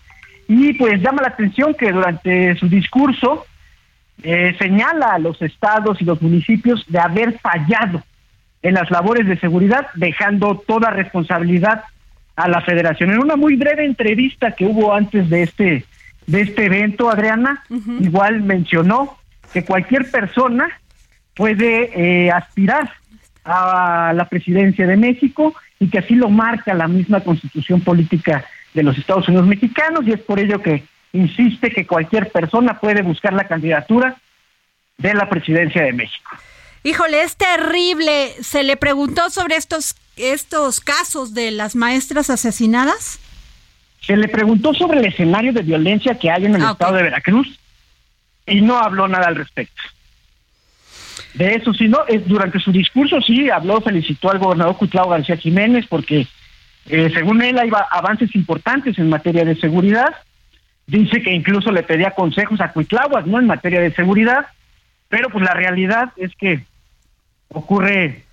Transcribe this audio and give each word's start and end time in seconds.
Y 0.49 0.75
pues 0.75 1.01
llama 1.01 1.23
la 1.23 1.29
atención 1.29 1.73
que 1.73 1.91
durante 1.91 2.55
su 2.57 2.69
discurso 2.69 3.47
eh, 4.23 4.55
señala 4.59 5.15
a 5.15 5.19
los 5.19 5.41
estados 5.41 6.03
y 6.03 6.05
los 6.05 6.21
municipios 6.21 6.85
de 6.87 6.99
haber 6.99 7.39
fallado 7.39 8.03
en 8.61 8.75
las 8.75 8.91
labores 8.91 9.27
de 9.27 9.39
seguridad, 9.39 9.87
dejando 9.95 10.63
toda 10.67 10.91
responsabilidad 10.91 11.85
a 12.37 12.47
la 12.47 12.61
federación. 12.61 13.13
En 13.13 13.21
una 13.21 13.37
muy 13.37 13.57
breve 13.57 13.87
entrevista 13.87 14.51
que 14.51 14.67
hubo 14.67 14.93
antes 14.93 15.31
de 15.31 15.45
este 15.45 15.85
de 16.27 16.43
este 16.43 16.67
evento, 16.67 17.09
Adriana, 17.09 17.65
uh 17.71 17.77
-huh. 17.77 18.05
igual 18.05 18.43
mencionó 18.43 19.17
que 19.55 19.65
cualquier 19.65 20.11
persona 20.11 20.69
puede 21.35 21.91
eh, 21.95 22.31
aspirar 22.31 22.91
a 23.47 24.13
la 24.13 24.29
presidencia 24.29 24.87
de 24.87 24.97
México 24.97 25.55
y 25.79 25.89
que 25.89 25.99
así 25.99 26.15
lo 26.15 26.29
marca 26.29 26.75
la 26.75 26.89
misma 26.89 27.21
constitución 27.21 27.81
política 27.81 28.45
de 28.75 28.83
los 28.83 28.99
Estados 28.99 29.29
Unidos 29.29 29.47
mexicanos 29.47 30.07
y 30.07 30.13
es 30.13 30.21
por 30.21 30.41
ello 30.41 30.61
que 30.61 30.85
insiste 31.13 31.71
que 31.71 31.87
cualquier 31.87 32.31
persona 32.31 32.79
puede 32.79 33.03
buscar 33.03 33.33
la 33.33 33.47
candidatura 33.47 34.17
de 34.99 35.15
la 35.15 35.29
presidencia 35.29 35.83
de 35.83 35.93
México. 35.93 36.31
Híjole, 36.83 37.23
es 37.23 37.37
terrible. 37.37 38.35
¿Se 38.41 38.63
le 38.63 38.77
preguntó 38.77 39.31
sobre 39.31 39.57
estos, 39.57 39.97
estos 40.17 40.81
casos 40.81 41.35
de 41.35 41.51
las 41.51 41.77
maestras 41.77 42.31
asesinadas? 42.31 43.19
Se 44.01 44.17
le 44.17 44.29
preguntó 44.29 44.75
sobre 44.75 45.01
el 45.01 45.07
escenario 45.07 45.53
de 45.53 45.63
violencia 45.63 46.19
que 46.19 46.31
hay 46.31 46.45
en 46.45 46.55
el 46.55 46.65
ah, 46.65 46.73
estado 46.73 46.97
de 46.97 47.03
Veracruz 47.03 47.59
y 48.47 48.61
no 48.61 48.79
habló 48.79 49.09
nada 49.09 49.27
al 49.27 49.37
respecto. 49.37 49.83
De 51.37 51.55
eso 51.55 51.75
sí, 51.75 51.87
no, 51.87 51.99
eh, 52.09 52.23
durante 52.25 52.59
su 52.59 52.73
discurso 52.73 53.21
sí 53.21 53.51
habló, 53.51 53.83
felicitó 53.83 54.31
al 54.31 54.39
gobernador 54.39 54.77
Cuitlao 54.79 55.11
García 55.11 55.37
Jiménez 55.37 55.85
porque 55.87 56.27
eh, 56.89 57.11
según 57.13 57.43
él 57.43 57.59
hay 57.59 57.71
avances 57.91 58.35
importantes 58.35 58.99
en 58.99 59.11
materia 59.11 59.45
de 59.45 59.55
seguridad. 59.57 60.15
Dice 60.87 61.21
que 61.21 61.33
incluso 61.33 61.71
le 61.73 61.83
pedía 61.83 62.13
consejos 62.13 62.61
a 62.61 62.73
Cuitláhuac, 62.73 63.27
¿no? 63.27 63.39
En 63.39 63.47
materia 63.47 63.81
de 63.81 63.93
seguridad, 63.93 64.47
pero 65.09 65.29
pues 65.29 65.45
la 65.45 65.53
realidad 65.53 66.13
es 66.17 66.35
que 66.37 66.65
ocurre 67.49 68.25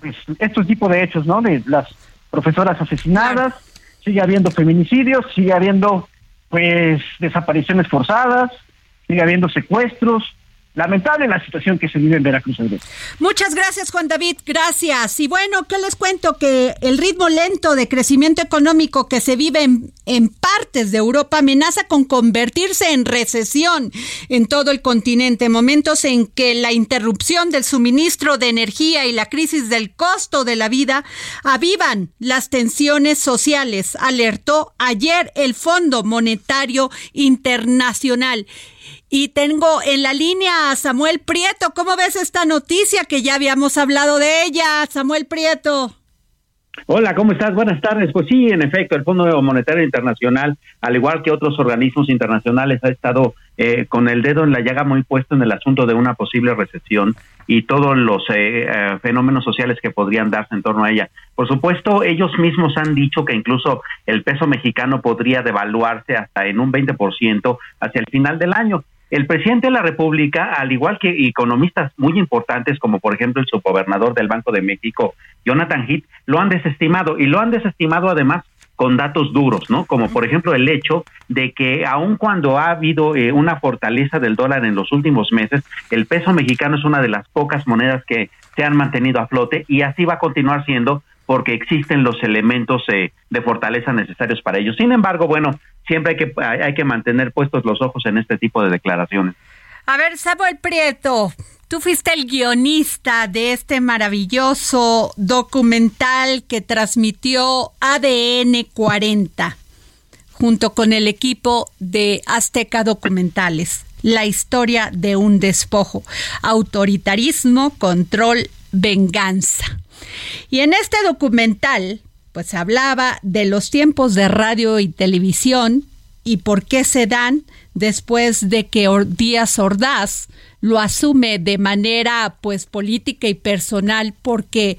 pues, 0.00 0.16
estos 0.40 0.66
tipos 0.66 0.90
de 0.90 1.04
hechos, 1.04 1.24
¿no? 1.26 1.42
De 1.42 1.62
las 1.66 1.94
profesoras 2.28 2.80
asesinadas, 2.80 3.54
sigue 4.02 4.20
habiendo 4.20 4.50
feminicidios, 4.50 5.24
sigue 5.32 5.52
habiendo 5.52 6.08
pues 6.48 7.00
desapariciones 7.20 7.86
forzadas, 7.86 8.50
sigue 9.06 9.22
habiendo 9.22 9.48
secuestros. 9.48 10.24
Lamentable 10.74 11.28
la 11.28 11.44
situación 11.44 11.78
que 11.78 11.86
se 11.88 11.98
vive 11.98 12.16
en 12.16 12.22
Veracruz. 12.22 12.56
Muchas 13.18 13.54
gracias, 13.54 13.90
Juan 13.90 14.08
David. 14.08 14.38
Gracias. 14.46 15.20
Y 15.20 15.28
bueno, 15.28 15.68
¿qué 15.68 15.76
les 15.78 15.96
cuento? 15.96 16.38
Que 16.38 16.74
el 16.80 16.96
ritmo 16.96 17.28
lento 17.28 17.74
de 17.74 17.88
crecimiento 17.88 18.40
económico 18.40 19.06
que 19.06 19.20
se 19.20 19.36
vive 19.36 19.64
en, 19.64 19.92
en 20.06 20.30
partes 20.30 20.90
de 20.90 20.96
Europa 20.96 21.38
amenaza 21.38 21.84
con 21.88 22.04
convertirse 22.04 22.92
en 22.92 23.04
recesión 23.04 23.92
en 24.30 24.46
todo 24.46 24.70
el 24.70 24.80
continente. 24.80 25.50
Momentos 25.50 26.06
en 26.06 26.26
que 26.26 26.54
la 26.54 26.72
interrupción 26.72 27.50
del 27.50 27.64
suministro 27.64 28.38
de 28.38 28.48
energía 28.48 29.04
y 29.04 29.12
la 29.12 29.26
crisis 29.26 29.68
del 29.68 29.94
costo 29.94 30.44
de 30.44 30.56
la 30.56 30.70
vida 30.70 31.04
avivan 31.44 32.12
las 32.18 32.48
tensiones 32.48 33.18
sociales, 33.18 33.94
alertó 33.96 34.72
ayer 34.78 35.32
el 35.34 35.52
Fondo 35.52 36.02
Monetario 36.02 36.90
Internacional. 37.12 38.46
Y 39.14 39.28
tengo 39.28 39.66
en 39.84 40.02
la 40.02 40.14
línea 40.14 40.70
a 40.70 40.76
Samuel 40.76 41.18
Prieto. 41.18 41.74
¿Cómo 41.76 41.98
ves 41.98 42.16
esta 42.16 42.46
noticia 42.46 43.04
que 43.04 43.20
ya 43.20 43.34
habíamos 43.34 43.76
hablado 43.76 44.18
de 44.18 44.44
ella? 44.44 44.86
Samuel 44.88 45.26
Prieto. 45.26 45.90
Hola, 46.86 47.14
¿cómo 47.14 47.32
estás? 47.32 47.54
Buenas 47.54 47.82
tardes. 47.82 48.10
Pues 48.10 48.26
sí, 48.26 48.48
en 48.48 48.62
efecto, 48.62 48.96
el 48.96 49.04
Fondo 49.04 49.42
Monetario 49.42 49.84
Internacional, 49.84 50.56
al 50.80 50.96
igual 50.96 51.22
que 51.22 51.30
otros 51.30 51.58
organismos 51.58 52.08
internacionales, 52.08 52.82
ha 52.82 52.88
estado 52.88 53.34
eh, 53.58 53.84
con 53.86 54.08
el 54.08 54.22
dedo 54.22 54.44
en 54.44 54.50
la 54.52 54.60
llaga 54.60 54.82
muy 54.82 55.02
puesto 55.02 55.34
en 55.34 55.42
el 55.42 55.52
asunto 55.52 55.84
de 55.84 55.92
una 55.92 56.14
posible 56.14 56.54
recesión 56.54 57.14
y 57.46 57.64
todos 57.64 57.94
los 57.98 58.22
eh, 58.30 58.66
eh, 58.66 58.98
fenómenos 59.02 59.44
sociales 59.44 59.78
que 59.82 59.90
podrían 59.90 60.30
darse 60.30 60.54
en 60.54 60.62
torno 60.62 60.84
a 60.84 60.90
ella. 60.90 61.10
Por 61.34 61.46
supuesto, 61.46 62.02
ellos 62.02 62.32
mismos 62.38 62.78
han 62.78 62.94
dicho 62.94 63.26
que 63.26 63.34
incluso 63.34 63.82
el 64.06 64.22
peso 64.22 64.46
mexicano 64.46 65.02
podría 65.02 65.42
devaluarse 65.42 66.16
hasta 66.16 66.46
en 66.46 66.60
un 66.60 66.72
20% 66.72 67.58
hacia 67.80 68.00
el 68.00 68.06
final 68.06 68.38
del 68.38 68.54
año. 68.54 68.84
El 69.12 69.26
presidente 69.26 69.66
de 69.66 69.72
la 69.74 69.82
República, 69.82 70.54
al 70.54 70.72
igual 70.72 70.98
que 70.98 71.28
economistas 71.28 71.92
muy 71.98 72.18
importantes, 72.18 72.78
como 72.78 72.98
por 72.98 73.14
ejemplo 73.14 73.42
el 73.42 73.46
subgobernador 73.46 74.14
del 74.14 74.26
Banco 74.26 74.52
de 74.52 74.62
México, 74.62 75.12
Jonathan 75.44 75.84
Heath, 75.86 76.04
lo 76.24 76.40
han 76.40 76.48
desestimado 76.48 77.18
y 77.18 77.26
lo 77.26 77.38
han 77.38 77.50
desestimado 77.50 78.08
además 78.08 78.42
con 78.74 78.96
datos 78.96 79.34
duros, 79.34 79.68
¿no? 79.68 79.84
Como 79.84 80.08
por 80.08 80.24
ejemplo 80.24 80.54
el 80.54 80.66
hecho 80.66 81.04
de 81.28 81.52
que 81.52 81.84
aun 81.84 82.16
cuando 82.16 82.58
ha 82.58 82.70
habido 82.70 83.14
eh, 83.14 83.32
una 83.32 83.60
fortaleza 83.60 84.18
del 84.18 84.34
dólar 84.34 84.64
en 84.64 84.74
los 84.74 84.90
últimos 84.92 85.30
meses, 85.30 85.62
el 85.90 86.06
peso 86.06 86.32
mexicano 86.32 86.78
es 86.78 86.84
una 86.84 87.02
de 87.02 87.08
las 87.08 87.28
pocas 87.28 87.66
monedas 87.66 88.02
que 88.06 88.30
se 88.56 88.64
han 88.64 88.74
mantenido 88.74 89.20
a 89.20 89.26
flote 89.26 89.66
y 89.68 89.82
así 89.82 90.06
va 90.06 90.14
a 90.14 90.18
continuar 90.18 90.64
siendo 90.64 91.02
porque 91.26 91.54
existen 91.54 92.02
los 92.02 92.22
elementos 92.22 92.82
eh, 92.88 93.12
de 93.30 93.42
fortaleza 93.42 93.92
necesarios 93.92 94.42
para 94.42 94.58
ello. 94.58 94.72
Sin 94.74 94.92
embargo, 94.92 95.26
bueno, 95.26 95.58
siempre 95.86 96.12
hay 96.12 96.16
que 96.16 96.32
hay 96.42 96.74
que 96.74 96.84
mantener 96.84 97.32
puestos 97.32 97.64
los 97.64 97.80
ojos 97.80 98.04
en 98.06 98.18
este 98.18 98.38
tipo 98.38 98.62
de 98.62 98.70
declaraciones. 98.70 99.34
A 99.86 99.96
ver, 99.96 100.16
Samuel 100.16 100.58
Prieto, 100.60 101.32
tú 101.68 101.80
fuiste 101.80 102.12
el 102.14 102.26
guionista 102.26 103.26
de 103.26 103.52
este 103.52 103.80
maravilloso 103.80 105.12
documental 105.16 106.44
que 106.48 106.60
transmitió 106.60 107.72
ADN 107.80 108.64
40 108.72 109.56
junto 110.32 110.74
con 110.74 110.92
el 110.92 111.08
equipo 111.08 111.70
de 111.78 112.22
Azteca 112.26 112.84
Documentales. 112.84 113.84
La 114.02 114.26
historia 114.26 114.90
de 114.92 115.14
un 115.14 115.38
despojo, 115.38 116.02
autoritarismo, 116.42 117.70
control, 117.78 118.50
venganza. 118.72 119.78
Y 120.50 120.60
en 120.60 120.72
este 120.72 120.96
documental, 121.04 122.00
pues 122.32 122.54
hablaba 122.54 123.18
de 123.22 123.44
los 123.44 123.70
tiempos 123.70 124.14
de 124.14 124.28
radio 124.28 124.78
y 124.78 124.88
televisión 124.88 125.84
y 126.24 126.38
por 126.38 126.64
qué 126.64 126.84
se 126.84 127.06
dan 127.06 127.42
después 127.74 128.48
de 128.48 128.66
que 128.66 128.88
Díaz 129.06 129.58
Ordaz 129.58 130.28
lo 130.60 130.78
asume 130.78 131.38
de 131.38 131.58
manera 131.58 132.36
pues 132.40 132.66
política 132.66 133.26
y 133.26 133.34
personal 133.34 134.14
porque 134.22 134.78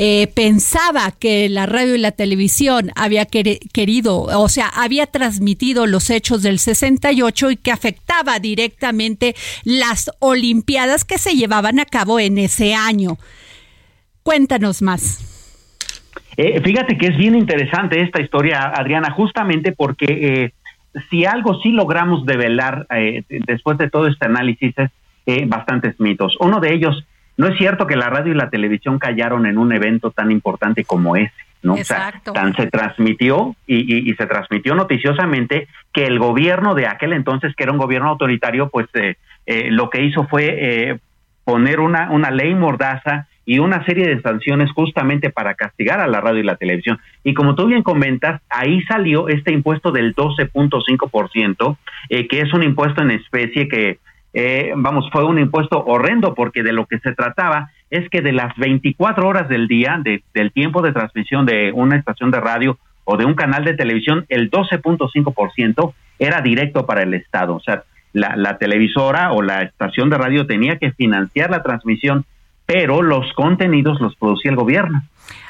eh, 0.00 0.28
pensaba 0.32 1.10
que 1.10 1.48
la 1.48 1.66
radio 1.66 1.96
y 1.96 1.98
la 1.98 2.12
televisión 2.12 2.92
había 2.94 3.26
querido, 3.26 4.20
o 4.20 4.48
sea, 4.48 4.68
había 4.68 5.06
transmitido 5.06 5.86
los 5.86 6.08
hechos 6.10 6.42
del 6.42 6.60
68 6.60 7.50
y 7.50 7.56
que 7.56 7.72
afectaba 7.72 8.38
directamente 8.38 9.34
las 9.64 10.08
Olimpiadas 10.20 11.04
que 11.04 11.18
se 11.18 11.34
llevaban 11.34 11.80
a 11.80 11.84
cabo 11.84 12.20
en 12.20 12.38
ese 12.38 12.74
año. 12.74 13.18
Cuéntanos 14.28 14.82
más. 14.82 15.24
Eh, 16.36 16.60
fíjate 16.60 16.98
que 16.98 17.06
es 17.06 17.16
bien 17.16 17.34
interesante 17.34 18.02
esta 18.02 18.20
historia, 18.20 18.74
Adriana, 18.76 19.10
justamente 19.10 19.72
porque 19.72 20.04
eh, 20.06 20.52
si 21.08 21.24
algo 21.24 21.58
sí 21.62 21.70
logramos 21.70 22.26
develar 22.26 22.86
eh, 22.90 23.22
después 23.30 23.78
de 23.78 23.88
todo 23.88 24.06
este 24.06 24.26
análisis 24.26 24.74
es 25.24 25.48
bastantes 25.48 25.98
mitos. 25.98 26.36
Uno 26.40 26.60
de 26.60 26.74
ellos, 26.74 27.06
no 27.38 27.46
es 27.46 27.56
cierto 27.56 27.86
que 27.86 27.96
la 27.96 28.10
radio 28.10 28.32
y 28.32 28.36
la 28.36 28.50
televisión 28.50 28.98
callaron 28.98 29.46
en 29.46 29.56
un 29.56 29.72
evento 29.72 30.10
tan 30.10 30.30
importante 30.30 30.84
como 30.84 31.16
ese. 31.16 31.32
¿no? 31.62 31.72
O 31.72 31.82
sea, 31.82 32.12
tan 32.22 32.54
se 32.54 32.66
transmitió 32.66 33.56
y, 33.66 34.12
se 34.12 34.26
transmitió 34.26 34.74
noticiosamente 34.74 35.68
que 35.90 36.04
el 36.04 36.18
gobierno 36.18 36.74
de 36.74 36.86
aquel 36.86 37.14
entonces, 37.14 37.56
que 37.56 37.62
era 37.62 37.72
un 37.72 37.78
gobierno 37.78 38.10
autoritario, 38.10 38.68
pues 38.68 38.88
lo 39.46 39.88
que 39.88 40.04
hizo 40.04 40.24
fue 40.24 41.00
poner 41.44 41.80
una, 41.80 42.10
una 42.10 42.30
ley 42.30 42.54
mordaza 42.54 43.26
y 43.48 43.60
una 43.60 43.82
serie 43.86 44.06
de 44.06 44.20
sanciones 44.20 44.70
justamente 44.72 45.30
para 45.30 45.54
castigar 45.54 46.00
a 46.00 46.06
la 46.06 46.20
radio 46.20 46.40
y 46.40 46.42
la 46.42 46.56
televisión. 46.56 46.98
Y 47.24 47.32
como 47.32 47.54
tú 47.54 47.64
bien 47.64 47.82
comentas, 47.82 48.42
ahí 48.50 48.82
salió 48.82 49.28
este 49.28 49.54
impuesto 49.54 49.90
del 49.90 50.14
12.5%, 50.14 51.78
eh, 52.10 52.28
que 52.28 52.40
es 52.40 52.52
un 52.52 52.62
impuesto 52.62 53.00
en 53.00 53.10
especie 53.10 53.66
que, 53.66 54.00
eh, 54.34 54.74
vamos, 54.76 55.08
fue 55.10 55.24
un 55.24 55.38
impuesto 55.38 55.82
horrendo 55.82 56.34
porque 56.34 56.62
de 56.62 56.74
lo 56.74 56.84
que 56.84 56.98
se 56.98 57.14
trataba 57.14 57.70
es 57.88 58.06
que 58.10 58.20
de 58.20 58.32
las 58.32 58.54
24 58.58 59.26
horas 59.26 59.48
del 59.48 59.66
día, 59.66 59.98
del 60.04 60.52
tiempo 60.52 60.82
de 60.82 60.92
transmisión 60.92 61.46
de 61.46 61.72
una 61.72 61.96
estación 61.96 62.30
de 62.30 62.40
radio 62.40 62.78
o 63.04 63.16
de 63.16 63.24
un 63.24 63.32
canal 63.32 63.64
de 63.64 63.72
televisión, 63.72 64.26
el 64.28 64.50
12.5% 64.50 65.94
era 66.18 66.42
directo 66.42 66.84
para 66.84 67.02
el 67.02 67.14
Estado. 67.14 67.54
O 67.54 67.60
sea, 67.60 67.84
la, 68.12 68.36
la 68.36 68.58
televisora 68.58 69.32
o 69.32 69.40
la 69.40 69.62
estación 69.62 70.10
de 70.10 70.18
radio 70.18 70.46
tenía 70.46 70.76
que 70.76 70.92
financiar 70.92 71.50
la 71.50 71.62
transmisión 71.62 72.26
pero 72.68 73.00
los 73.00 73.32
contenidos 73.32 73.98
los 73.98 74.14
producía 74.16 74.50
el 74.50 74.58
gobierno. 74.58 75.02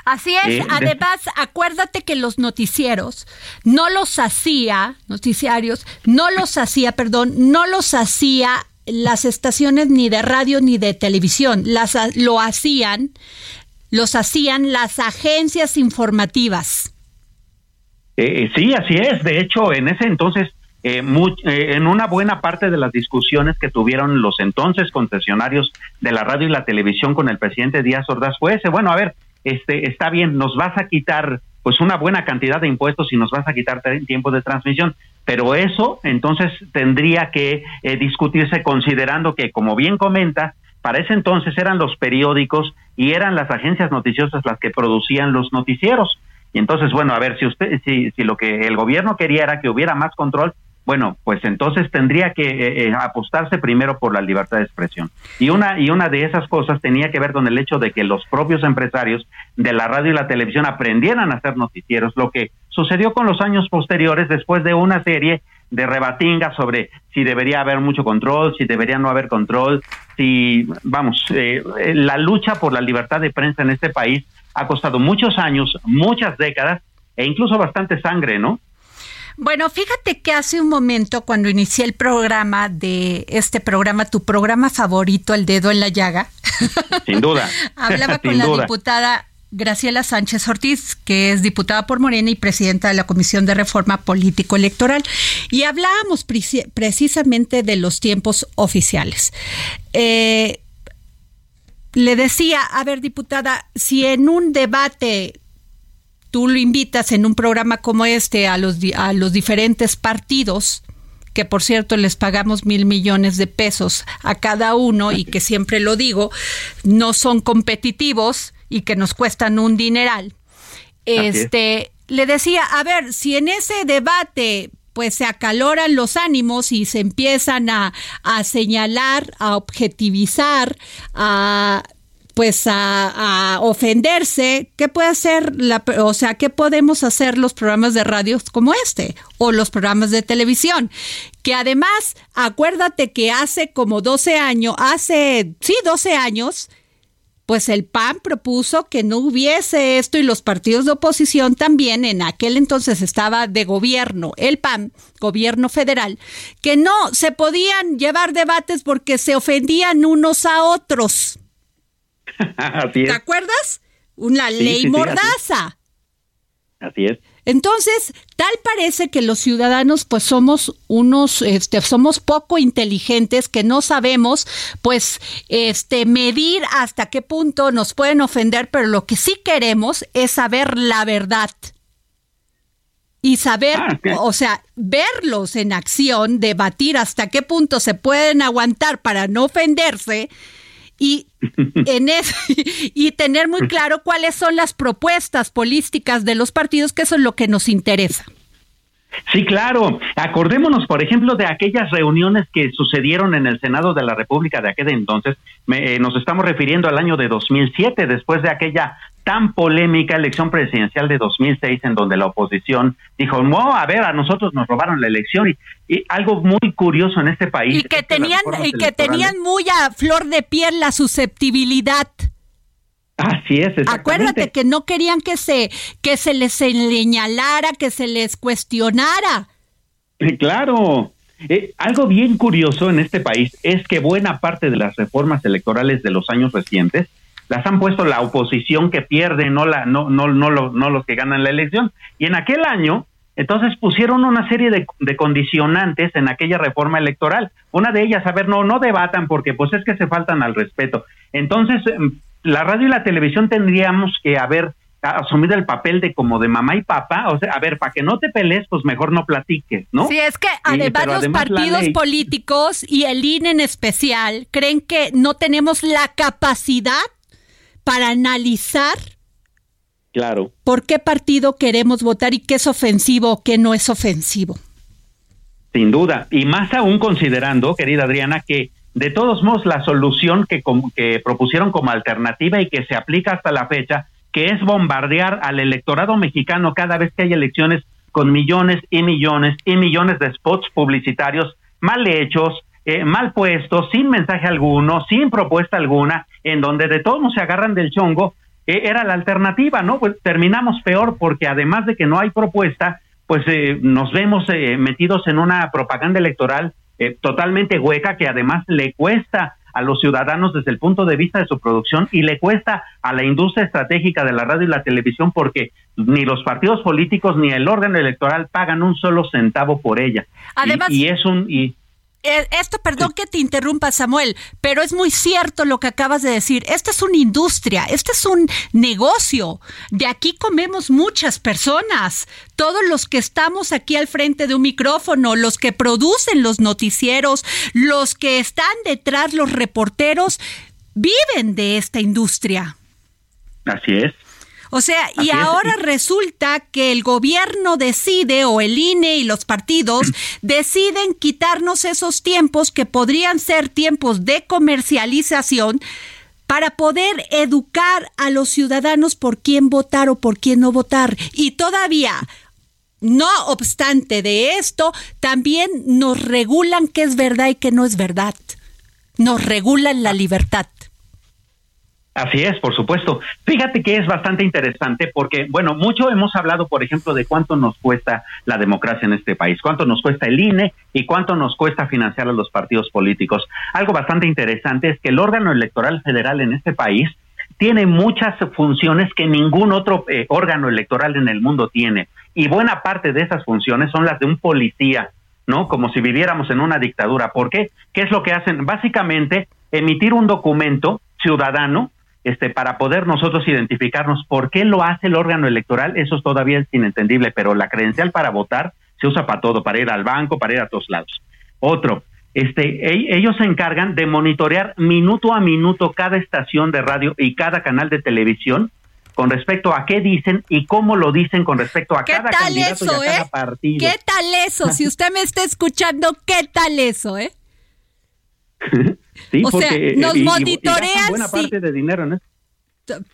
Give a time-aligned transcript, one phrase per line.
[0.04, 3.26] Así es, eh, además, acuérdate que los noticieros
[3.64, 8.50] no los hacía, noticiarios, no los hacía, perdón, no los hacía
[8.86, 13.10] las estaciones ni de radio ni de televisión, las lo hacían,
[13.90, 16.94] los hacían las agencias informativas.
[18.16, 19.24] Eh, sí, así es.
[19.24, 20.50] De hecho, en ese entonces
[20.89, 21.03] eh,
[21.45, 25.70] eh, en una buena parte de las discusiones que tuvieron los entonces concesionarios
[26.01, 28.97] de la radio y la televisión con el presidente Díaz Ordaz fue ese, bueno, a
[28.97, 29.14] ver,
[29.45, 33.30] este, está bien, nos vas a quitar pues una buena cantidad de impuestos y nos
[33.30, 34.95] vas a quitar tiempo de transmisión,
[35.26, 41.59] pero eso entonces tendría que eh, discutirse considerando que, como bien comenta, para ese entonces
[41.59, 46.18] eran los periódicos y eran las agencias noticiosas las que producían los noticieros.
[46.55, 49.61] Y entonces, bueno, a ver, si usted, si, si lo que el gobierno quería era
[49.61, 50.55] que hubiera más control,
[50.89, 55.11] bueno, pues entonces tendría que eh, eh, apostarse primero por la libertad de expresión.
[55.39, 58.05] Y una, y una de esas cosas tenía que ver con el hecho de que
[58.05, 62.53] los propios empresarios de la radio y la televisión aprendieran a hacer noticieros, lo que
[62.70, 67.80] sucedió con los años posteriores después de una serie de rebatingas sobre si debería haber
[67.80, 69.82] mucho control, si debería no haber control,
[70.16, 71.62] si, vamos, eh,
[71.93, 74.24] la lucha por la libertad de prensa en este país
[74.55, 76.80] ha costado muchos años, muchas décadas
[77.14, 78.59] e incluso bastante sangre, ¿no?
[79.41, 84.68] Bueno, fíjate que hace un momento cuando inicié el programa de este programa, tu programa
[84.68, 86.28] favorito, El Dedo en la Llaga.
[87.07, 87.49] Sin duda.
[87.76, 92.95] hablaba con la diputada Graciela Sánchez Ortiz, que es diputada por Morena y presidenta de
[92.95, 95.05] la Comisión de Reforma Político Electoral,
[95.53, 96.26] y hablábamos
[96.74, 99.32] precisamente de los tiempos oficiales.
[99.93, 100.61] Eh,
[101.93, 105.41] le decía, a ver, diputada, si en un debate
[106.31, 110.83] tú lo invitas en un programa como este a los, a los diferentes partidos,
[111.33, 115.81] que por cierto les pagamos mil millones de pesos a cada uno y que siempre
[115.81, 116.31] lo digo,
[116.85, 120.35] no son competitivos y que nos cuestan un dineral.
[121.07, 126.85] Este, le decía, a ver, si en ese debate pues se acaloran los ánimos y
[126.85, 130.76] se empiezan a, a señalar, a objetivizar,
[131.14, 131.85] a
[132.39, 138.05] pues a, ofenderse, ¿qué puede hacer la, o sea, qué podemos hacer los programas de
[138.05, 140.89] radio como este o los programas de televisión?
[141.43, 146.70] Que además, acuérdate que hace como 12 años, hace, sí, 12 años,
[147.45, 152.22] pues el PAN propuso que no hubiese esto y los partidos de oposición también, en
[152.22, 156.20] aquel entonces estaba de gobierno, el PAN, gobierno federal,
[156.62, 161.41] que no se podían llevar debates porque se ofendían unos a otros.
[162.93, 163.80] ¿Te acuerdas?
[164.16, 165.78] Una ley mordaza.
[166.80, 167.07] Así.
[167.07, 167.18] es.
[167.45, 173.80] Entonces, tal parece que los ciudadanos pues somos unos este somos poco inteligentes que no
[173.80, 174.47] sabemos
[174.82, 175.18] pues
[175.49, 180.76] este medir hasta qué punto nos pueden ofender, pero lo que sí queremos es saber
[180.76, 181.51] la verdad.
[183.22, 189.01] Y saber, ah, o sea, verlos en acción, debatir hasta qué punto se pueden aguantar
[189.01, 190.28] para no ofenderse
[190.99, 191.26] y
[191.86, 192.09] en
[192.94, 197.22] y tener muy claro cuáles son las propuestas políticas de los partidos, que eso es
[197.22, 198.24] lo que nos interesa.
[199.32, 199.99] Sí, claro.
[200.16, 204.70] Acordémonos, por ejemplo, de aquellas reuniones que sucedieron en el Senado de la República de
[204.70, 205.36] aquel entonces.
[205.68, 208.96] Eh, nos estamos refiriendo al año de 2007, después de aquella
[209.29, 214.14] tan polémica elección presidencial de 2006 en donde la oposición dijo, no, a ver, a
[214.14, 215.55] nosotros nos robaron la elección
[215.87, 217.76] y, algo muy curioso en este país.
[217.76, 222.09] Y que tenían y que tenían muy a flor de piel la susceptibilidad.
[223.18, 223.74] Así es.
[223.87, 225.68] Acuérdate que no querían que se,
[226.01, 229.49] que se les señalara, que se les cuestionara.
[230.39, 231.12] Claro.
[231.51, 236.03] Eh, algo bien curioso en este país es que buena parte de las reformas electorales
[236.03, 237.11] de los años recientes
[237.49, 241.14] las han puesto la oposición que pierde, no la, no, no, no, no los que
[241.14, 241.92] ganan la elección.
[242.18, 247.53] Y en aquel año, entonces pusieron una serie de, de, condicionantes en aquella reforma electoral.
[247.70, 250.55] Una de ellas, a ver, no, no debatan porque pues es que se faltan al
[250.55, 251.05] respeto.
[251.32, 256.38] Entonces, em, la radio y la televisión tendríamos que haber asumido el papel de como
[256.38, 259.12] de mamá y papá, o sea, a ver, para que no te pelees, pues mejor
[259.12, 260.09] no platiques, ¿no?
[260.09, 265.34] Sí, es que además los partidos políticos y el INE en especial creen que no
[265.34, 266.92] tenemos la capacidad
[267.89, 268.99] para analizar
[270.12, 270.51] Claro.
[270.64, 274.57] ¿Por qué partido queremos votar y qué es ofensivo o qué no es ofensivo?
[275.72, 280.62] Sin duda, y más aún considerando, querida Adriana, que de todos modos la solución que,
[280.97, 285.61] que propusieron como alternativa y que se aplica hasta la fecha, que es bombardear al
[285.61, 290.66] electorado mexicano cada vez que hay elecciones con millones y millones y millones de spots
[290.74, 292.61] publicitarios mal hechos,
[292.91, 297.74] eh, mal puestos, sin mensaje alguno, sin propuesta alguna, en donde de todos se agarran
[297.74, 298.32] del chongo,
[298.66, 299.99] eh, era la alternativa, ¿no?
[299.99, 304.47] Pues terminamos peor porque además de que no hay propuesta, pues eh, nos vemos
[304.78, 306.72] metidos en una propaganda electoral
[307.20, 311.47] totalmente hueca que además le cuesta a los ciudadanos desde el punto de vista de
[311.47, 315.30] su producción y le cuesta a la industria estratégica de la radio y la televisión
[315.30, 320.26] porque ni los partidos políticos ni el órgano electoral pagan un solo centavo por ella.
[320.57, 321.74] Además, y, y es un y, eh,
[322.22, 326.64] esto, perdón que te interrumpa, Samuel, pero es muy cierto lo que acabas de decir.
[326.68, 329.60] Esta es una industria, este es un negocio.
[329.90, 332.26] De aquí comemos muchas personas.
[332.56, 337.44] Todos los que estamos aquí al frente de un micrófono, los que producen los noticieros,
[337.72, 340.40] los que están detrás, los reporteros,
[340.94, 342.76] viven de esta industria.
[343.64, 344.14] Así es.
[344.70, 350.08] O sea, y ahora resulta que el gobierno decide, o el INE y los partidos,
[350.42, 355.80] deciden quitarnos esos tiempos que podrían ser tiempos de comercialización
[356.46, 361.16] para poder educar a los ciudadanos por quién votar o por quién no votar.
[361.34, 362.26] Y todavía,
[363.00, 368.34] no obstante de esto, también nos regulan qué es verdad y qué no es verdad.
[369.18, 370.66] Nos regulan la libertad.
[372.18, 373.20] Así es, por supuesto.
[373.44, 377.78] Fíjate que es bastante interesante porque, bueno, mucho hemos hablado, por ejemplo, de cuánto nos
[377.78, 381.86] cuesta la democracia en este país, cuánto nos cuesta el INE y cuánto nos cuesta
[381.86, 383.46] financiar a los partidos políticos.
[383.72, 387.08] Algo bastante interesante es que el órgano electoral federal en este país
[387.56, 392.08] tiene muchas funciones que ningún otro eh, órgano electoral en el mundo tiene.
[392.34, 395.10] Y buena parte de esas funciones son las de un policía,
[395.46, 395.68] ¿no?
[395.68, 397.30] Como si viviéramos en una dictadura.
[397.32, 397.70] ¿Por qué?
[397.92, 398.66] ¿Qué es lo que hacen?
[398.66, 401.92] Básicamente, emitir un documento ciudadano
[402.29, 406.68] este, para poder nosotros identificarnos por qué lo hace el órgano electoral, eso todavía es
[406.72, 410.53] inentendible, pero la credencial para votar se usa para todo, para ir al banco, para
[410.53, 411.22] ir a todos lados.
[411.59, 412.03] Otro,
[412.35, 417.62] este, ellos se encargan de monitorear minuto a minuto cada estación de radio y cada
[417.62, 418.70] canal de televisión
[419.14, 422.89] con respecto a qué dicen y cómo lo dicen con respecto a cada candidato y
[422.89, 423.29] a cada eh?
[423.31, 423.79] partido.
[423.81, 424.68] ¿Qué tal eso?
[424.72, 427.33] si usted me está escuchando, ¿qué tal eso, eh?
[429.30, 431.36] sí, o porque, sea, nos y- y- y monitorean, gastan buena sí.
[431.42, 432.08] parte de dinero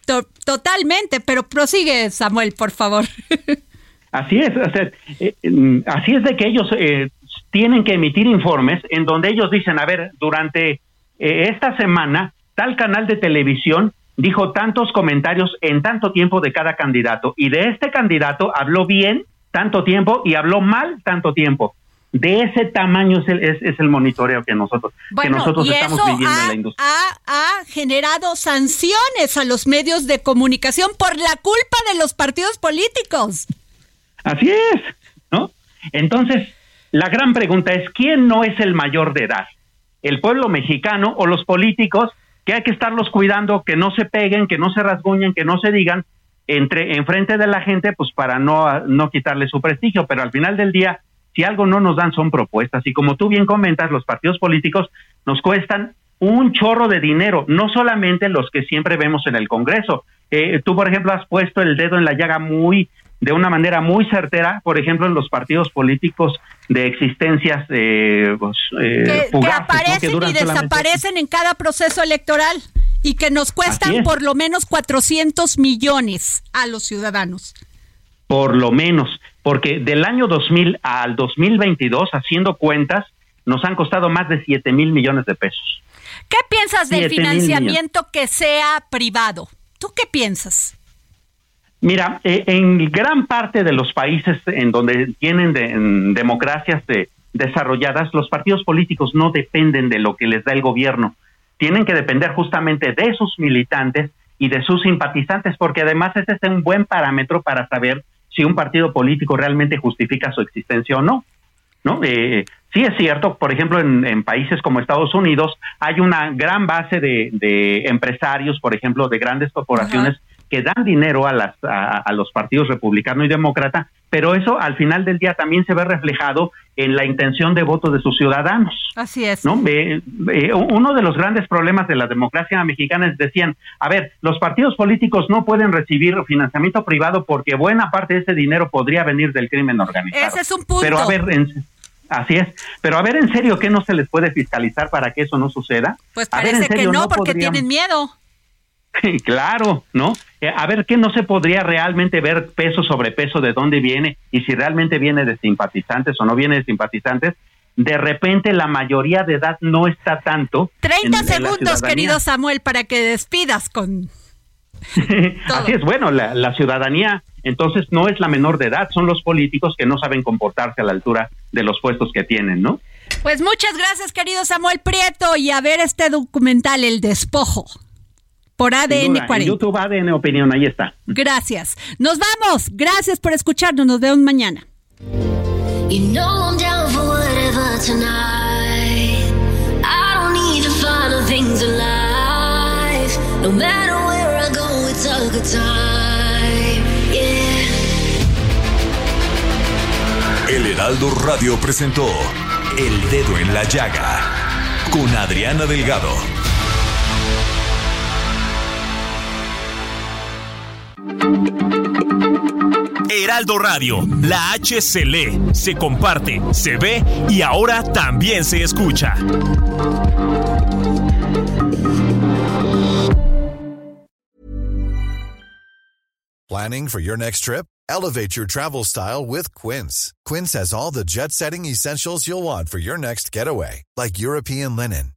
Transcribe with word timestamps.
to- 0.06 0.22
Totalmente, 0.44 1.20
pero 1.20 1.42
prosigue, 1.44 2.10
Samuel, 2.10 2.54
por 2.56 2.70
favor. 2.70 3.04
Así 4.12 4.38
es, 4.38 4.50
o 4.56 4.70
sea, 4.70 4.92
eh, 5.18 5.34
mm, 5.42 5.78
así 5.86 6.14
es 6.14 6.22
de 6.22 6.36
que 6.36 6.46
ellos 6.46 6.68
eh, 6.78 7.08
tienen 7.50 7.82
que 7.82 7.94
emitir 7.94 8.28
informes 8.28 8.80
en 8.90 9.04
donde 9.06 9.28
ellos 9.30 9.50
dicen, 9.50 9.80
a 9.80 9.86
ver, 9.86 10.12
durante 10.20 10.70
eh, 11.18 11.48
esta 11.50 11.76
semana 11.76 12.32
tal 12.54 12.76
canal 12.76 13.08
de 13.08 13.16
televisión 13.16 13.92
dijo 14.16 14.52
tantos 14.52 14.92
comentarios 14.92 15.56
en 15.60 15.82
tanto 15.82 16.12
tiempo 16.12 16.40
de 16.40 16.52
cada 16.52 16.76
candidato 16.76 17.34
y 17.36 17.48
de 17.48 17.70
este 17.70 17.90
candidato 17.90 18.52
habló 18.56 18.86
bien 18.86 19.24
tanto 19.50 19.82
tiempo 19.82 20.22
y 20.24 20.34
habló 20.34 20.60
mal 20.60 21.02
tanto 21.02 21.34
tiempo. 21.34 21.74
De 22.16 22.42
ese 22.42 22.66
tamaño 22.66 23.18
es 23.22 23.28
el, 23.28 23.42
es, 23.42 23.60
es 23.60 23.80
el 23.80 23.88
monitoreo 23.88 24.44
que 24.44 24.54
nosotros, 24.54 24.92
que 25.20 25.28
nosotros 25.28 25.66
y 25.66 25.72
estamos 25.72 25.98
eso 25.98 26.06
viviendo 26.16 26.30
en 26.30 26.42
ha, 26.44 26.46
la 26.46 26.54
industria. 26.54 26.86
ha- 26.86 27.18
ha 27.60 27.64
generado 27.66 28.36
sanciones 28.36 29.36
a 29.36 29.44
los 29.44 29.66
medios 29.66 30.06
de 30.06 30.22
comunicación 30.22 30.90
por 30.96 31.16
la 31.16 31.34
culpa 31.42 31.76
de 31.92 31.98
los 31.98 32.14
partidos 32.14 32.56
políticos. 32.58 33.48
Así 34.22 34.48
es, 34.48 34.80
¿no? 35.32 35.50
Entonces, 35.90 36.48
la 36.92 37.08
gran 37.08 37.32
pregunta 37.32 37.72
es, 37.72 37.90
¿quién 37.90 38.28
no 38.28 38.44
es 38.44 38.58
el 38.60 38.74
mayor 38.74 39.12
de 39.12 39.24
edad? 39.24 39.46
¿El 40.00 40.20
pueblo 40.20 40.48
mexicano 40.48 41.14
o 41.18 41.26
los 41.26 41.44
políticos 41.44 42.10
que 42.44 42.52
hay 42.54 42.62
que 42.62 42.70
estarlos 42.70 43.10
cuidando, 43.10 43.64
que 43.66 43.74
no 43.74 43.90
se 43.90 44.04
peguen, 44.04 44.46
que 44.46 44.56
no 44.58 44.70
se 44.72 44.84
rasguñen, 44.84 45.34
que 45.34 45.44
no 45.44 45.58
se 45.58 45.72
digan 45.72 46.04
entre 46.46 46.96
enfrente 46.96 47.38
de 47.38 47.46
la 47.48 47.62
gente, 47.62 47.92
pues 47.94 48.12
para 48.14 48.38
no, 48.38 48.80
no 48.86 49.10
quitarle 49.10 49.48
su 49.48 49.60
prestigio, 49.60 50.06
pero 50.06 50.22
al 50.22 50.30
final 50.30 50.56
del 50.56 50.70
día, 50.70 51.00
si 51.34 51.44
algo 51.44 51.66
no 51.66 51.80
nos 51.80 51.96
dan 51.96 52.12
son 52.12 52.30
propuestas. 52.30 52.86
Y 52.86 52.92
como 52.92 53.16
tú 53.16 53.28
bien 53.28 53.46
comentas, 53.46 53.90
los 53.90 54.04
partidos 54.04 54.38
políticos 54.38 54.88
nos 55.26 55.40
cuestan 55.42 55.94
un 56.20 56.52
chorro 56.52 56.88
de 56.88 57.00
dinero, 57.00 57.44
no 57.48 57.68
solamente 57.68 58.28
los 58.28 58.50
que 58.50 58.62
siempre 58.62 58.96
vemos 58.96 59.26
en 59.26 59.36
el 59.36 59.48
Congreso. 59.48 60.04
Eh, 60.30 60.62
tú, 60.64 60.74
por 60.74 60.88
ejemplo, 60.88 61.12
has 61.12 61.26
puesto 61.26 61.60
el 61.60 61.76
dedo 61.76 61.98
en 61.98 62.04
la 62.04 62.12
llaga 62.14 62.38
muy, 62.38 62.88
de 63.20 63.32
una 63.32 63.50
manera 63.50 63.80
muy 63.80 64.06
certera, 64.10 64.60
por 64.64 64.78
ejemplo, 64.78 65.06
en 65.06 65.14
los 65.14 65.28
partidos 65.28 65.70
políticos 65.70 66.38
de 66.68 66.86
existencias 66.86 67.66
eh, 67.68 68.36
pues, 68.38 68.56
eh, 68.80 69.02
que, 69.04 69.12
que 69.12 69.28
fugaces, 69.32 69.58
¿no? 69.58 69.64
aparecen 69.64 70.00
que 70.00 70.06
y 70.06 70.10
solamente- 70.10 70.44
desaparecen 70.46 71.16
en 71.18 71.26
cada 71.26 71.54
proceso 71.54 72.02
electoral 72.02 72.56
y 73.02 73.14
que 73.16 73.30
nos 73.30 73.52
cuestan 73.52 73.96
es. 73.96 74.02
por 74.02 74.22
lo 74.22 74.34
menos 74.34 74.64
400 74.66 75.58
millones 75.58 76.42
a 76.52 76.66
los 76.66 76.84
ciudadanos. 76.84 77.54
por 78.26 78.56
lo 78.56 78.70
menos, 78.72 79.20
porque 79.44 79.78
del 79.78 80.06
año 80.06 80.26
2000 80.26 80.80
al 80.82 81.16
2022, 81.16 82.08
haciendo 82.12 82.56
cuentas, 82.56 83.04
nos 83.44 83.62
han 83.64 83.76
costado 83.76 84.08
más 84.08 84.26
de 84.30 84.42
7 84.42 84.72
mil 84.72 84.90
millones 84.90 85.26
de 85.26 85.34
pesos. 85.34 85.82
¿Qué 86.30 86.38
piensas 86.48 86.88
del 86.88 87.10
financiamiento 87.10 88.06
que 88.10 88.26
sea 88.26 88.82
privado? 88.90 89.46
¿Tú 89.78 89.88
qué 89.94 90.04
piensas? 90.10 90.78
Mira, 91.82 92.22
eh, 92.24 92.44
en 92.46 92.90
gran 92.90 93.26
parte 93.26 93.64
de 93.64 93.72
los 93.72 93.92
países 93.92 94.38
en 94.46 94.72
donde 94.72 95.12
tienen 95.18 95.52
democracias 96.14 96.82
desarrolladas, 97.34 98.08
los 98.14 98.30
partidos 98.30 98.64
políticos 98.64 99.10
no 99.12 99.30
dependen 99.30 99.90
de 99.90 99.98
lo 99.98 100.16
que 100.16 100.26
les 100.26 100.42
da 100.42 100.54
el 100.54 100.62
gobierno. 100.62 101.16
Tienen 101.58 101.84
que 101.84 101.92
depender 101.92 102.32
justamente 102.32 102.92
de 102.92 103.12
sus 103.12 103.38
militantes 103.38 104.10
y 104.38 104.48
de 104.48 104.62
sus 104.62 104.80
simpatizantes, 104.80 105.58
porque 105.58 105.82
además 105.82 106.16
ese 106.16 106.32
es 106.32 106.48
un 106.48 106.62
buen 106.62 106.86
parámetro 106.86 107.42
para 107.42 107.68
saber 107.68 108.02
si 108.34 108.44
un 108.44 108.54
partido 108.54 108.92
político 108.92 109.36
realmente 109.36 109.76
justifica 109.76 110.32
su 110.32 110.40
existencia 110.40 110.96
o 110.96 111.02
no. 111.02 111.24
¿no? 111.84 112.00
Eh, 112.02 112.44
sí 112.72 112.82
es 112.82 112.96
cierto, 112.96 113.36
por 113.36 113.52
ejemplo, 113.52 113.78
en, 113.78 114.24
países 114.24 114.60
como 114.62 114.80
Estados 114.80 115.14
Unidos 115.14 115.52
hay 115.78 116.00
una 116.00 116.30
gran 116.32 116.66
base 116.66 116.98
de, 116.98 117.84
empresarios, 117.86 118.58
por 118.60 118.74
ejemplo, 118.74 119.08
de 119.08 119.18
grandes 119.18 119.52
corporaciones 119.52 120.18
que 120.54 120.62
dan 120.62 120.84
dinero 120.84 121.26
a, 121.26 121.32
las, 121.32 121.56
a, 121.62 122.12
los 122.12 122.30
partidos 122.30 122.68
republicano 122.68 123.24
y 123.24 123.28
demócrata, 123.28 123.88
pero 124.08 124.36
eso 124.36 124.60
al 124.60 124.76
final 124.76 125.04
del 125.04 125.18
día 125.18 125.34
también 125.34 125.64
se 125.66 125.74
ve 125.74 125.84
reflejado 125.84 126.52
en 126.76 126.94
la 126.94 127.04
intención 127.04 127.56
de 127.56 127.64
voto 127.64 127.90
de 127.90 128.00
sus 128.00 128.16
ciudadanos. 128.16 128.72
Así 128.94 129.24
es. 129.24 129.44
¿no? 129.44 129.54
uno 129.54 130.94
de 130.94 131.02
los 131.02 131.16
grandes 131.16 131.48
problemas 131.48 131.88
de 131.88 131.96
la 131.96 132.06
democracia 132.06 132.62
mexicana 132.62 133.08
es 133.08 133.18
decían, 133.18 133.56
a 133.80 133.88
ver, 133.88 134.12
los 134.20 134.38
partidos 134.38 134.76
políticos 134.76 135.26
no 135.28 135.44
pueden 135.44 135.72
recibir 135.72 136.14
financiamiento 136.24 136.84
privado 136.84 137.24
porque 137.24 137.56
buena 137.56 137.90
parte 137.90 138.14
de 138.14 138.20
ese 138.20 138.34
dinero 138.34 138.70
podría 138.70 139.02
venir 139.02 139.32
del 139.32 139.50
crimen 139.50 139.80
organizado. 139.80 140.28
Ese 140.28 140.40
es 140.42 140.52
un 140.52 140.64
punto. 140.64 140.82
Pero 140.82 140.98
a 140.98 141.08
ver, 141.08 141.24
Así 142.08 142.36
es, 142.36 142.46
pero 142.80 142.98
a 142.98 143.02
ver 143.02 143.16
en 143.16 143.32
serio 143.32 143.58
¿qué 143.58 143.70
no 143.70 143.82
se 143.82 143.94
les 143.94 144.08
puede 144.08 144.30
fiscalizar 144.30 144.90
para 144.90 145.12
que 145.12 145.22
eso 145.22 145.36
no 145.36 145.50
suceda. 145.50 145.96
Pues 146.12 146.28
parece 146.28 146.68
que 146.68 146.86
no, 146.86 147.08
porque 147.08 147.34
tienen 147.34 147.66
miedo. 147.66 148.12
claro, 149.24 149.84
¿no? 149.92 150.12
Eh, 150.40 150.50
a 150.54 150.66
ver, 150.66 150.86
¿qué 150.86 150.96
no 150.96 151.12
se 151.12 151.22
podría 151.22 151.60
realmente 151.60 152.20
ver 152.20 152.48
peso 152.54 152.82
sobre 152.82 153.12
peso 153.12 153.40
de 153.40 153.52
dónde 153.52 153.80
viene 153.80 154.18
y 154.30 154.42
si 154.42 154.54
realmente 154.54 154.98
viene 154.98 155.24
de 155.24 155.36
simpatizantes 155.38 156.16
o 156.20 156.24
no 156.24 156.34
viene 156.34 156.56
de 156.56 156.64
simpatizantes? 156.64 157.34
De 157.76 157.98
repente 157.98 158.52
la 158.52 158.66
mayoría 158.66 159.24
de 159.24 159.34
edad 159.34 159.58
no 159.60 159.88
está 159.88 160.20
tanto. 160.20 160.70
30 160.80 161.24
segundos, 161.24 161.82
querido 161.82 162.20
Samuel, 162.20 162.60
para 162.60 162.84
que 162.84 163.00
despidas 163.02 163.68
con... 163.68 164.08
Así 165.46 165.72
es, 165.72 165.80
bueno, 165.80 166.10
la, 166.10 166.34
la 166.34 166.54
ciudadanía 166.54 167.24
entonces 167.42 167.86
no 167.90 168.08
es 168.08 168.18
la 168.20 168.28
menor 168.28 168.58
de 168.58 168.66
edad, 168.66 168.88
son 168.92 169.06
los 169.06 169.22
políticos 169.22 169.74
que 169.76 169.86
no 169.86 169.98
saben 169.98 170.22
comportarse 170.22 170.80
a 170.80 170.84
la 170.84 170.92
altura 170.92 171.30
de 171.52 171.62
los 171.62 171.78
puestos 171.80 172.10
que 172.12 172.24
tienen, 172.24 172.62
¿no? 172.62 172.80
Pues 173.22 173.42
muchas 173.42 173.76
gracias, 173.76 174.12
querido 174.12 174.44
Samuel 174.46 174.80
Prieto, 174.82 175.36
y 175.36 175.50
a 175.50 175.60
ver 175.60 175.80
este 175.80 176.08
documental, 176.08 176.84
El 176.84 177.00
Despojo 177.00 177.66
por 178.56 178.74
ADN 178.74 179.26
40. 179.26 179.36
En 179.36 179.44
YouTube 179.46 179.76
ADN 179.76 180.10
Opinión, 180.12 180.52
ahí 180.54 180.64
está. 180.64 180.94
Gracias. 181.06 181.76
Nos 181.98 182.18
vamos. 182.18 182.68
Gracias 182.72 183.20
por 183.20 183.32
escucharnos. 183.32 183.86
Nos 183.86 184.00
vemos 184.00 184.18
mañana. 184.18 184.66
You 185.90 186.00
know 186.12 186.26
I'm 186.26 186.56
down 186.56 186.90
for 186.90 187.06
whatever 187.06 187.78
tonight. 187.84 189.30
I 189.84 190.14
don't 190.14 190.32
need 190.32 190.64
to 190.64 190.70
find 190.70 191.26
things 191.28 191.62
alive. 191.62 193.18
No 193.42 193.52
matter 193.52 193.94
where 194.06 194.36
I 194.38 194.48
go, 194.52 194.88
it's 194.88 195.04
a 195.06 195.28
good 195.30 195.44
time. 195.44 196.82
Yeah. 197.12 197.64
El 200.48 200.66
Heraldo 200.66 201.10
Radio 201.10 201.56
presentó 201.60 202.06
El 202.78 203.10
Dedo 203.10 203.38
en 203.38 203.52
la 203.52 203.64
Llaga 203.64 204.20
con 204.90 205.08
Adriana 205.16 205.66
Delgado. 205.66 206.10
Heraldo 213.10 213.58
Radio, 213.58 214.02
la 214.22 214.52
H 214.52 214.80
se 214.80 215.04
lee, 215.04 215.38
se 215.52 215.74
comparte, 215.74 216.40
se 216.52 216.76
ve 216.76 217.02
y 217.28 217.42
ahora 217.42 217.82
también 217.82 218.44
se 218.44 218.62
escucha. 218.62 219.14
Planning 226.48 226.88
for 226.88 227.00
your 227.00 227.16
next 227.16 227.40
trip? 227.40 227.66
Elevate 227.88 228.36
your 228.36 228.46
travel 228.46 228.84
style 228.84 229.26
with 229.26 229.54
Quince. 229.54 230.12
Quince 230.24 230.52
has 230.52 230.72
all 230.72 230.90
the 230.90 231.04
jet 231.04 231.32
setting 231.32 231.64
essentials 231.64 232.28
you'll 232.28 232.42
want 232.42 232.68
for 232.68 232.78
your 232.78 232.98
next 232.98 233.32
getaway, 233.32 233.82
like 233.96 234.18
European 234.18 234.76
linen, 234.76 235.13